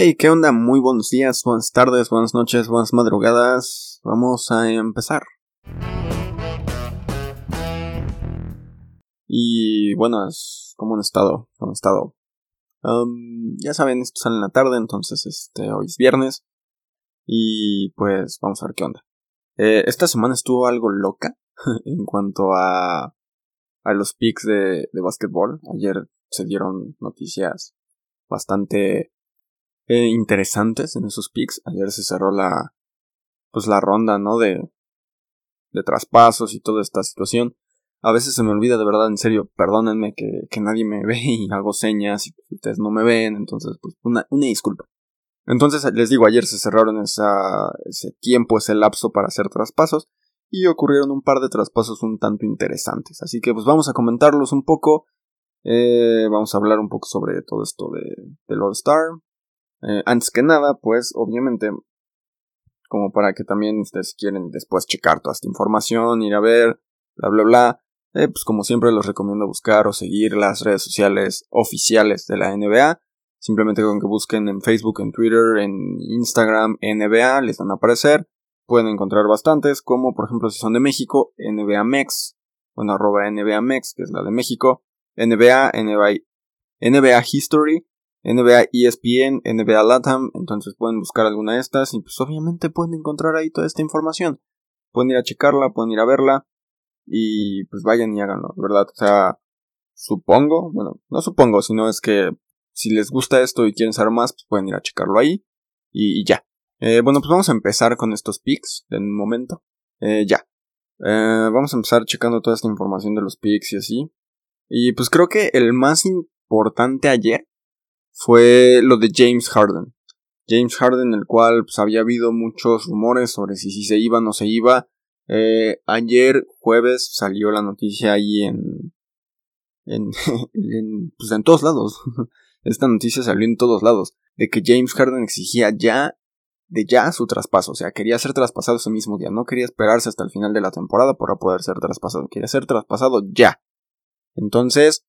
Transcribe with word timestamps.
Hey, 0.00 0.14
¿qué 0.14 0.30
onda? 0.30 0.52
Muy 0.52 0.78
buenos 0.78 1.10
días, 1.10 1.42
buenas 1.44 1.72
tardes, 1.72 2.08
buenas 2.08 2.32
noches, 2.32 2.68
buenas 2.68 2.92
madrugadas. 2.92 4.00
Vamos 4.04 4.48
a 4.52 4.70
empezar. 4.70 5.24
Y 9.26 9.96
buenas, 9.96 10.74
¿cómo 10.76 10.94
han 10.94 11.00
estado? 11.00 11.48
¿Cómo 11.58 11.70
han 11.70 11.72
estado? 11.72 12.14
Um, 12.84 13.56
ya 13.58 13.74
saben, 13.74 14.00
esto 14.00 14.20
sale 14.22 14.36
en 14.36 14.42
la 14.42 14.50
tarde, 14.50 14.76
entonces 14.76 15.26
este, 15.26 15.72
hoy 15.72 15.86
es 15.86 15.96
viernes. 15.98 16.44
Y 17.26 17.90
pues 17.96 18.38
vamos 18.40 18.62
a 18.62 18.66
ver 18.66 18.76
qué 18.76 18.84
onda. 18.84 19.04
Eh, 19.56 19.82
esta 19.88 20.06
semana 20.06 20.34
estuvo 20.34 20.68
algo 20.68 20.90
loca 20.90 21.36
en 21.86 22.04
cuanto 22.04 22.52
a, 22.54 23.16
a 23.82 23.94
los 23.94 24.14
picks 24.14 24.44
de, 24.44 24.88
de 24.92 25.00
básquetbol. 25.02 25.58
Ayer 25.74 26.08
se 26.30 26.44
dieron 26.44 26.94
noticias 27.00 27.74
bastante 28.28 29.10
eh, 29.88 30.06
interesantes 30.06 30.96
en 30.96 31.06
esos 31.06 31.30
picks. 31.30 31.60
Ayer 31.64 31.90
se 31.90 32.04
cerró 32.04 32.30
la, 32.30 32.74
pues 33.50 33.66
la 33.66 33.80
ronda, 33.80 34.18
¿no? 34.18 34.38
De, 34.38 34.60
de 35.72 35.82
traspasos 35.82 36.54
y 36.54 36.60
toda 36.60 36.82
esta 36.82 37.02
situación. 37.02 37.56
A 38.00 38.12
veces 38.12 38.34
se 38.34 38.42
me 38.44 38.50
olvida 38.50 38.78
de 38.78 38.84
verdad, 38.84 39.08
en 39.08 39.16
serio, 39.16 39.50
perdónenme 39.56 40.14
que, 40.14 40.46
que 40.50 40.60
nadie 40.60 40.84
me 40.84 41.04
ve 41.04 41.18
y 41.20 41.48
hago 41.52 41.72
señas 41.72 42.28
y 42.28 42.34
ustedes 42.54 42.78
no 42.78 42.90
me 42.90 43.02
ven, 43.02 43.36
entonces 43.36 43.76
pues 43.80 43.96
una, 44.02 44.26
una 44.30 44.46
disculpa. 44.46 44.84
Entonces 45.46 45.82
les 45.94 46.10
digo, 46.10 46.26
ayer 46.26 46.44
se 46.44 46.58
cerraron 46.58 47.00
esa, 47.02 47.72
ese 47.86 48.12
tiempo, 48.20 48.58
ese 48.58 48.74
lapso 48.74 49.10
para 49.10 49.28
hacer 49.28 49.48
traspasos 49.48 50.08
y 50.50 50.66
ocurrieron 50.66 51.10
un 51.10 51.22
par 51.22 51.40
de 51.40 51.48
traspasos 51.48 52.02
un 52.02 52.18
tanto 52.18 52.44
interesantes. 52.46 53.22
Así 53.22 53.40
que 53.40 53.52
pues 53.52 53.64
vamos 53.64 53.88
a 53.88 53.94
comentarlos 53.94 54.52
un 54.52 54.64
poco. 54.64 55.06
Eh, 55.64 56.28
vamos 56.30 56.54
a 56.54 56.58
hablar 56.58 56.78
un 56.78 56.88
poco 56.88 57.08
sobre 57.08 57.42
todo 57.42 57.62
esto 57.62 57.90
de, 57.92 58.36
del 58.46 58.62
All 58.62 58.72
Star, 58.72 59.08
eh, 59.82 60.02
antes 60.06 60.30
que 60.30 60.42
nada, 60.42 60.78
pues 60.80 61.12
obviamente, 61.14 61.70
como 62.88 63.12
para 63.12 63.32
que 63.32 63.44
también 63.44 63.80
ustedes 63.80 64.14
quieren 64.18 64.50
después 64.50 64.86
checar 64.86 65.20
toda 65.20 65.32
esta 65.32 65.48
información, 65.48 66.22
ir 66.22 66.34
a 66.34 66.40
ver, 66.40 66.80
bla, 67.16 67.28
bla, 67.28 67.42
bla, 67.44 67.80
eh, 68.14 68.28
pues 68.28 68.44
como 68.44 68.64
siempre 68.64 68.90
los 68.92 69.06
recomiendo 69.06 69.46
buscar 69.46 69.86
o 69.86 69.92
seguir 69.92 70.36
las 70.36 70.60
redes 70.60 70.82
sociales 70.82 71.46
oficiales 71.50 72.26
de 72.26 72.36
la 72.36 72.56
NBA. 72.56 73.00
Simplemente 73.40 73.82
con 73.82 74.00
que 74.00 74.06
busquen 74.06 74.48
en 74.48 74.60
Facebook, 74.62 75.00
en 75.00 75.12
Twitter, 75.12 75.58
en 75.58 76.00
Instagram, 76.00 76.76
NBA, 76.82 77.40
les 77.42 77.58
van 77.58 77.70
a 77.70 77.74
aparecer. 77.74 78.28
Pueden 78.66 78.88
encontrar 78.88 79.26
bastantes, 79.28 79.80
como 79.80 80.14
por 80.14 80.26
ejemplo 80.26 80.50
si 80.50 80.58
son 80.58 80.72
de 80.72 80.80
México, 80.80 81.32
NBA 81.38 81.84
Mex, 81.84 82.36
bueno, 82.74 82.94
arroba 82.94 83.30
NBA 83.30 83.60
Mex, 83.62 83.94
que 83.96 84.02
es 84.02 84.10
la 84.10 84.22
de 84.22 84.30
México, 84.30 84.82
NBA, 85.16 85.70
NBA, 85.74 86.24
NBA 86.80 87.22
History, 87.32 87.87
NBA 88.24 88.68
ESPN, 88.72 89.40
NBA 89.44 89.82
Latam, 89.84 90.30
entonces 90.34 90.74
pueden 90.76 90.98
buscar 90.98 91.26
alguna 91.26 91.54
de 91.54 91.60
estas 91.60 91.94
y 91.94 92.00
pues 92.00 92.20
obviamente 92.20 92.70
pueden 92.70 92.94
encontrar 92.94 93.36
ahí 93.36 93.50
toda 93.50 93.66
esta 93.66 93.82
información. 93.82 94.40
Pueden 94.92 95.10
ir 95.10 95.16
a 95.16 95.22
checarla, 95.22 95.72
pueden 95.72 95.92
ir 95.92 96.00
a 96.00 96.06
verla 96.06 96.46
y 97.06 97.64
pues 97.66 97.82
vayan 97.82 98.14
y 98.16 98.20
háganlo, 98.20 98.54
¿verdad? 98.56 98.86
O 98.90 98.94
sea, 98.94 99.38
supongo, 99.94 100.70
bueno, 100.72 101.00
no 101.08 101.20
supongo, 101.20 101.62
sino 101.62 101.88
es 101.88 102.00
que 102.00 102.30
si 102.72 102.90
les 102.90 103.10
gusta 103.10 103.40
esto 103.40 103.66
y 103.66 103.72
quieren 103.72 103.92
saber 103.92 104.12
más, 104.12 104.32
pues 104.32 104.46
pueden 104.48 104.68
ir 104.68 104.74
a 104.74 104.82
checarlo 104.82 105.18
ahí 105.18 105.44
y, 105.90 106.24
ya. 106.24 106.44
Eh, 106.80 107.00
bueno, 107.00 107.20
pues 107.20 107.30
vamos 107.30 107.48
a 107.48 107.52
empezar 107.52 107.96
con 107.96 108.12
estos 108.12 108.38
picks 108.38 108.86
en 108.90 109.02
un 109.02 109.16
momento. 109.16 109.64
Eh, 110.00 110.26
ya. 110.28 110.46
Eh, 111.04 111.50
vamos 111.52 111.72
a 111.74 111.76
empezar 111.76 112.04
checando 112.04 112.40
toda 112.40 112.54
esta 112.54 112.68
información 112.68 113.14
de 113.14 113.22
los 113.22 113.36
picks 113.36 113.72
y 113.72 113.76
así. 113.78 114.12
Y 114.68 114.92
pues 114.92 115.10
creo 115.10 115.28
que 115.28 115.50
el 115.54 115.72
más 115.72 116.04
importante 116.04 117.08
ayer 117.08 117.47
fue 118.18 118.80
lo 118.82 118.96
de 118.96 119.10
James 119.14 119.48
Harden. 119.48 119.94
James 120.48 120.74
Harden, 120.76 121.14
el 121.14 121.24
cual 121.24 121.62
pues, 121.64 121.78
había 121.78 122.00
habido 122.00 122.32
muchos 122.32 122.86
rumores 122.86 123.30
sobre 123.30 123.54
si, 123.54 123.70
si 123.70 123.84
se 123.84 123.96
iba 123.98 124.18
o 124.18 124.20
no 124.20 124.32
se 124.32 124.46
iba. 124.46 124.88
Eh, 125.28 125.80
ayer 125.86 126.44
jueves 126.58 127.10
salió 127.12 127.52
la 127.52 127.62
noticia 127.62 128.14
ahí 128.14 128.42
en, 128.42 128.92
en, 129.86 130.10
en, 130.52 131.14
pues 131.16 131.30
en 131.30 131.44
todos 131.44 131.62
lados. 131.62 132.00
Esta 132.64 132.88
noticia 132.88 133.22
salió 133.22 133.46
en 133.46 133.56
todos 133.56 133.84
lados. 133.84 134.16
De 134.36 134.48
que 134.48 134.62
James 134.64 134.94
Harden 134.94 135.22
exigía 135.22 135.70
ya, 135.76 136.18
de 136.66 136.86
ya 136.86 137.12
su 137.12 137.28
traspaso. 137.28 137.70
O 137.70 137.76
sea, 137.76 137.92
quería 137.92 138.18
ser 138.18 138.32
traspasado 138.32 138.78
ese 138.78 138.90
mismo 138.90 139.16
día. 139.16 139.30
No 139.30 139.44
quería 139.44 139.64
esperarse 139.64 140.08
hasta 140.08 140.24
el 140.24 140.30
final 140.30 140.52
de 140.52 140.60
la 140.60 140.72
temporada 140.72 141.14
para 141.14 141.36
poder 141.36 141.62
ser 141.62 141.76
traspasado. 141.78 142.26
Quería 142.28 142.48
ser 142.48 142.66
traspasado 142.66 143.22
ya. 143.30 143.62
Entonces, 144.34 145.07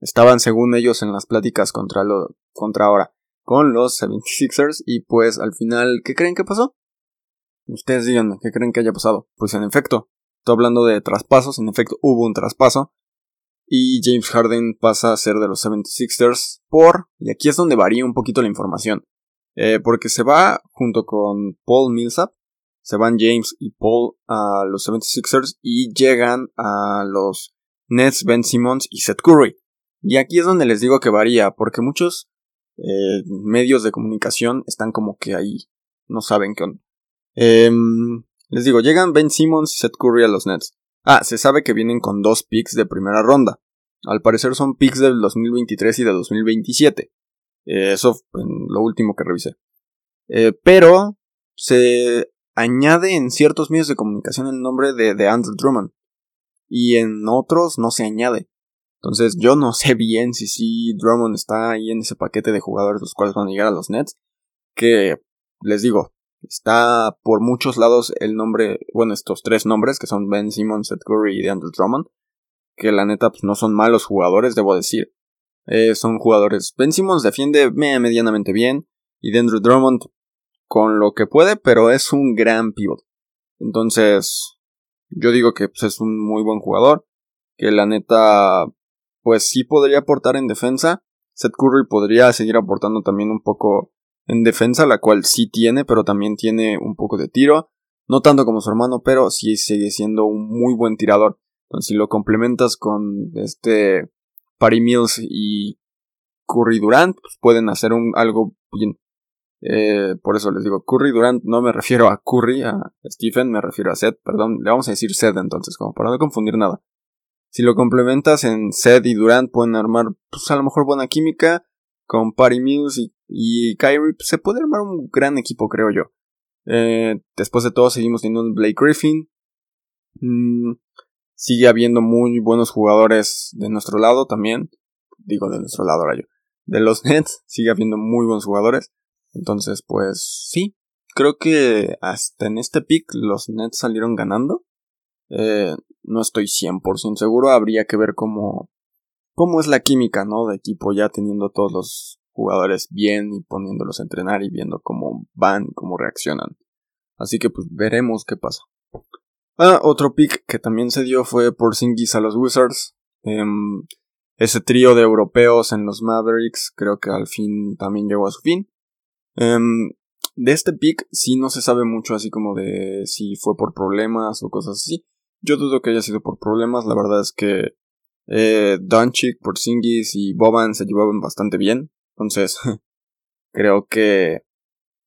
Estaban 0.00 0.40
según 0.40 0.74
ellos 0.74 1.02
en 1.02 1.12
las 1.12 1.26
pláticas 1.26 1.72
contra, 1.72 2.04
lo, 2.04 2.36
contra 2.52 2.86
ahora 2.86 3.12
con 3.42 3.72
los 3.72 3.98
76ers 3.98 4.82
y 4.84 5.00
pues 5.00 5.38
al 5.38 5.54
final, 5.54 6.02
¿qué 6.04 6.14
creen 6.14 6.34
que 6.34 6.44
pasó? 6.44 6.76
Ustedes 7.66 8.04
díganme, 8.04 8.36
¿qué 8.42 8.50
creen 8.50 8.72
que 8.72 8.80
haya 8.80 8.92
pasado? 8.92 9.28
Pues 9.36 9.54
en 9.54 9.62
efecto, 9.62 10.10
estoy 10.40 10.52
hablando 10.52 10.84
de 10.84 11.00
traspasos, 11.00 11.58
en 11.58 11.68
efecto 11.68 11.96
hubo 12.02 12.26
un 12.26 12.34
traspaso 12.34 12.92
y 13.66 14.00
James 14.02 14.28
Harden 14.28 14.76
pasa 14.78 15.12
a 15.12 15.16
ser 15.16 15.36
de 15.36 15.48
los 15.48 15.64
76ers 15.64 16.60
por, 16.68 17.08
y 17.18 17.30
aquí 17.30 17.48
es 17.48 17.56
donde 17.56 17.74
varía 17.74 18.04
un 18.04 18.14
poquito 18.14 18.42
la 18.42 18.48
información, 18.48 19.04
eh, 19.54 19.80
porque 19.82 20.08
se 20.08 20.22
va 20.22 20.60
junto 20.72 21.04
con 21.04 21.58
Paul 21.64 21.94
Millsap, 21.94 22.32
se 22.82 22.96
van 22.96 23.16
James 23.18 23.56
y 23.58 23.72
Paul 23.72 24.16
a 24.26 24.64
los 24.66 24.88
76ers 24.88 25.58
y 25.62 25.92
llegan 25.92 26.48
a 26.56 27.04
los 27.06 27.54
Nets, 27.88 28.24
Ben 28.24 28.44
Simmons 28.44 28.86
y 28.90 29.00
Seth 29.00 29.20
Curry. 29.22 29.56
Y 30.02 30.16
aquí 30.16 30.38
es 30.38 30.44
donde 30.44 30.66
les 30.66 30.80
digo 30.80 31.00
que 31.00 31.10
varía, 31.10 31.52
porque 31.52 31.82
muchos 31.82 32.28
eh, 32.76 33.22
medios 33.26 33.82
de 33.82 33.90
comunicación 33.90 34.62
están 34.66 34.92
como 34.92 35.16
que 35.18 35.34
ahí, 35.34 35.68
no 36.06 36.20
saben 36.20 36.54
qué 36.54 36.64
onda. 36.64 36.80
Em, 37.34 38.24
les 38.48 38.64
digo, 38.64 38.80
llegan 38.80 39.12
Ben 39.12 39.30
Simmons 39.30 39.74
y 39.74 39.78
Seth 39.78 39.96
Curry 39.98 40.24
a 40.24 40.28
los 40.28 40.46
Nets. 40.46 40.74
Ah, 41.04 41.22
se 41.24 41.38
sabe 41.38 41.62
que 41.62 41.72
vienen 41.72 42.00
con 42.00 42.22
dos 42.22 42.42
picks 42.42 42.74
de 42.74 42.86
primera 42.86 43.22
ronda. 43.22 43.60
Al 44.04 44.22
parecer 44.22 44.54
son 44.54 44.76
picks 44.76 45.00
del 45.00 45.20
2023 45.20 45.98
y 45.98 46.04
de 46.04 46.12
2027. 46.12 47.12
Eh, 47.66 47.92
eso 47.92 48.14
fue 48.30 48.42
lo 48.68 48.80
último 48.80 49.14
que 49.16 49.24
revisé. 49.24 49.56
Eh, 50.28 50.52
pero 50.62 51.16
se 51.54 52.30
añade 52.54 53.16
en 53.16 53.30
ciertos 53.30 53.70
medios 53.70 53.88
de 53.88 53.96
comunicación 53.96 54.46
el 54.46 54.60
nombre 54.60 54.92
de 54.92 55.28
Andrew 55.28 55.54
Drummond. 55.56 55.90
Y 56.68 56.96
en 56.96 57.22
otros 57.28 57.78
no 57.78 57.90
se 57.90 58.04
añade. 58.04 58.48
Entonces 59.00 59.36
yo 59.38 59.54
no 59.54 59.72
sé 59.72 59.94
bien 59.94 60.34
si 60.34 60.46
sí 60.46 60.92
Drummond 60.96 61.34
está 61.34 61.70
ahí 61.70 61.90
en 61.90 62.00
ese 62.00 62.16
paquete 62.16 62.50
de 62.50 62.60
jugadores 62.60 63.00
los 63.00 63.14
cuales 63.14 63.34
van 63.34 63.48
a 63.48 63.50
llegar 63.50 63.68
a 63.68 63.72
los 63.72 63.90
Nets. 63.90 64.18
Que 64.74 65.16
les 65.60 65.82
digo, 65.82 66.12
está 66.42 67.16
por 67.22 67.40
muchos 67.40 67.76
lados 67.76 68.12
el 68.20 68.34
nombre, 68.34 68.80
bueno, 68.92 69.14
estos 69.14 69.42
tres 69.42 69.66
nombres 69.66 69.98
que 69.98 70.06
son 70.06 70.28
Ben 70.28 70.50
Simmons, 70.50 70.88
Seth 70.88 71.02
Curry 71.04 71.38
y 71.38 71.42
DeAndre 71.42 71.70
Drummond. 71.76 72.06
Que 72.76 72.92
la 72.92 73.04
neta 73.04 73.30
pues, 73.30 73.44
no 73.44 73.54
son 73.54 73.74
malos 73.74 74.04
jugadores, 74.04 74.54
debo 74.54 74.74
decir. 74.74 75.12
Eh, 75.66 75.94
son 75.94 76.18
jugadores. 76.18 76.74
Ben 76.76 76.92
Simmons 76.92 77.22
defiende 77.22 77.70
medianamente 77.70 78.52
bien. 78.52 78.88
Y 79.20 79.32
DeAndre 79.32 79.60
Drummond 79.60 80.02
con 80.66 80.98
lo 80.98 81.12
que 81.12 81.26
puede, 81.26 81.56
pero 81.56 81.90
es 81.90 82.12
un 82.12 82.34
gran 82.34 82.72
pivot. 82.72 83.00
Entonces, 83.58 84.58
yo 85.08 85.32
digo 85.32 85.54
que 85.54 85.68
pues, 85.68 85.82
es 85.82 86.00
un 86.00 86.24
muy 86.24 86.42
buen 86.42 86.60
jugador. 86.60 87.06
Que 87.56 87.72
la 87.72 87.86
neta 87.86 88.66
pues 89.28 89.46
sí 89.46 89.62
podría 89.62 89.98
aportar 89.98 90.36
en 90.36 90.46
defensa. 90.46 91.02
Seth 91.34 91.52
Curry 91.52 91.86
podría 91.86 92.32
seguir 92.32 92.56
aportando 92.56 93.02
también 93.02 93.30
un 93.30 93.42
poco 93.42 93.92
en 94.26 94.42
defensa, 94.42 94.86
la 94.86 95.00
cual 95.00 95.26
sí 95.26 95.50
tiene, 95.50 95.84
pero 95.84 96.02
también 96.02 96.34
tiene 96.36 96.78
un 96.78 96.96
poco 96.96 97.18
de 97.18 97.28
tiro. 97.28 97.68
No 98.06 98.22
tanto 98.22 98.46
como 98.46 98.62
su 98.62 98.70
hermano, 98.70 99.02
pero 99.04 99.28
sí 99.28 99.58
sigue 99.58 99.90
siendo 99.90 100.24
un 100.24 100.48
muy 100.48 100.74
buen 100.74 100.96
tirador. 100.96 101.38
Entonces, 101.68 101.88
si 101.88 101.94
lo 101.94 102.08
complementas 102.08 102.78
con 102.78 103.30
este 103.34 104.10
Parry 104.56 104.80
Mills 104.80 105.20
y 105.22 105.78
Curry 106.46 106.78
Durant, 106.78 107.14
pues 107.20 107.36
pueden 107.38 107.68
hacer 107.68 107.92
algo 108.14 108.56
bien. 108.72 108.98
Eh, 109.60 110.14
por 110.22 110.36
eso 110.36 110.50
les 110.52 110.64
digo, 110.64 110.84
Curry 110.86 111.10
Durant, 111.10 111.44
no 111.44 111.60
me 111.60 111.72
refiero 111.72 112.08
a 112.08 112.22
Curry, 112.24 112.62
a 112.62 112.80
Stephen, 113.04 113.50
me 113.50 113.60
refiero 113.60 113.92
a 113.92 113.94
Seth, 113.94 114.22
perdón, 114.24 114.60
le 114.64 114.70
vamos 114.70 114.88
a 114.88 114.92
decir 114.92 115.14
Seth 115.14 115.36
entonces, 115.36 115.76
como 115.76 115.92
para 115.92 116.08
no 116.08 116.16
confundir 116.16 116.56
nada. 116.56 116.80
Si 117.50 117.62
lo 117.62 117.74
complementas 117.74 118.44
en 118.44 118.72
Seth 118.72 119.06
y 119.06 119.14
Durant 119.14 119.50
pueden 119.50 119.74
armar, 119.74 120.06
pues 120.30 120.50
a 120.50 120.56
lo 120.56 120.62
mejor 120.62 120.84
buena 120.84 121.06
química. 121.06 121.64
Con 122.06 122.32
Patty 122.32 122.60
Mills 122.60 122.96
y, 122.98 123.14
y 123.26 123.76
Kyrie 123.76 124.14
pues, 124.16 124.28
se 124.28 124.38
puede 124.38 124.60
armar 124.60 124.80
un 124.80 125.10
gran 125.12 125.36
equipo, 125.36 125.68
creo 125.68 125.90
yo. 125.90 126.12
Eh, 126.64 127.20
después 127.36 127.64
de 127.64 127.70
todo 127.70 127.90
seguimos 127.90 128.22
teniendo 128.22 128.42
un 128.42 128.54
Blake 128.54 128.76
Griffin. 128.78 129.28
Mm, 130.20 130.72
sigue 131.34 131.68
habiendo 131.68 132.00
muy 132.00 132.40
buenos 132.40 132.70
jugadores 132.70 133.50
de 133.52 133.68
nuestro 133.68 133.98
lado 133.98 134.26
también. 134.26 134.70
Digo 135.18 135.50
de 135.50 135.58
nuestro 135.58 135.84
lado 135.84 136.00
ahora 136.00 136.16
yo. 136.16 136.24
De 136.64 136.80
los 136.80 137.04
Nets 137.06 137.42
sigue 137.46 137.70
habiendo 137.70 137.96
muy 137.96 138.26
buenos 138.26 138.44
jugadores. 138.44 138.92
Entonces, 139.32 139.82
pues 139.86 140.46
sí. 140.50 140.76
Creo 141.14 141.36
que 141.38 141.96
hasta 142.00 142.46
en 142.46 142.58
este 142.58 142.80
pick 142.80 143.12
los 143.12 143.48
Nets 143.48 143.78
salieron 143.78 144.14
ganando. 144.14 144.64
Eh, 145.30 145.74
no 146.08 146.20
estoy 146.20 146.44
100% 146.44 147.16
seguro, 147.16 147.50
habría 147.50 147.84
que 147.84 147.96
ver 147.96 148.14
cómo, 148.14 148.70
cómo 149.34 149.60
es 149.60 149.66
la 149.66 149.80
química, 149.80 150.24
¿no? 150.24 150.46
De 150.46 150.56
equipo 150.56 150.92
ya 150.92 151.08
teniendo 151.08 151.50
todos 151.50 151.72
los 151.72 152.20
jugadores 152.32 152.88
bien 152.90 153.32
y 153.34 153.42
poniéndolos 153.42 154.00
a 154.00 154.04
entrenar 154.04 154.42
y 154.42 154.50
viendo 154.50 154.80
cómo 154.80 155.26
van 155.34 155.66
y 155.70 155.74
cómo 155.74 155.96
reaccionan. 155.96 156.56
Así 157.16 157.38
que 157.38 157.50
pues 157.50 157.66
veremos 157.70 158.24
qué 158.24 158.36
pasa. 158.36 158.62
Ah, 159.56 159.80
otro 159.82 160.14
pick 160.14 160.44
que 160.46 160.60
también 160.60 160.90
se 160.92 161.02
dio 161.02 161.24
fue 161.24 161.52
por 161.52 161.74
Singis 161.74 162.14
a 162.14 162.20
los 162.20 162.36
Wizards. 162.36 162.94
Em, 163.24 163.82
ese 164.36 164.60
trío 164.60 164.94
de 164.94 165.02
europeos 165.02 165.72
en 165.72 165.84
los 165.84 166.00
Mavericks 166.00 166.72
creo 166.74 167.00
que 167.00 167.10
al 167.10 167.26
fin 167.26 167.76
también 167.76 168.06
llegó 168.06 168.28
a 168.28 168.30
su 168.30 168.40
fin. 168.40 168.70
Em, 169.34 169.90
de 170.36 170.52
este 170.52 170.72
pick 170.72 171.08
sí 171.10 171.36
no 171.36 171.50
se 171.50 171.60
sabe 171.60 171.84
mucho 171.84 172.14
así 172.14 172.30
como 172.30 172.54
de 172.54 173.02
si 173.06 173.34
fue 173.34 173.56
por 173.56 173.74
problemas 173.74 174.44
o 174.44 174.48
cosas 174.48 174.76
así. 174.76 175.04
Yo 175.40 175.56
dudo 175.56 175.80
que 175.80 175.90
haya 175.90 176.02
sido 176.02 176.20
por 176.20 176.38
problemas, 176.38 176.84
la 176.84 176.94
verdad 176.94 177.20
es 177.20 177.32
que 177.32 177.74
eh, 178.26 178.78
Doncic, 178.80 179.38
Porzingis 179.40 180.14
y 180.14 180.34
Boban 180.34 180.74
se 180.74 180.84
llevaban 180.84 181.20
bastante 181.20 181.56
bien, 181.56 181.90
entonces 182.16 182.58
creo 183.52 183.86
que, 183.86 184.40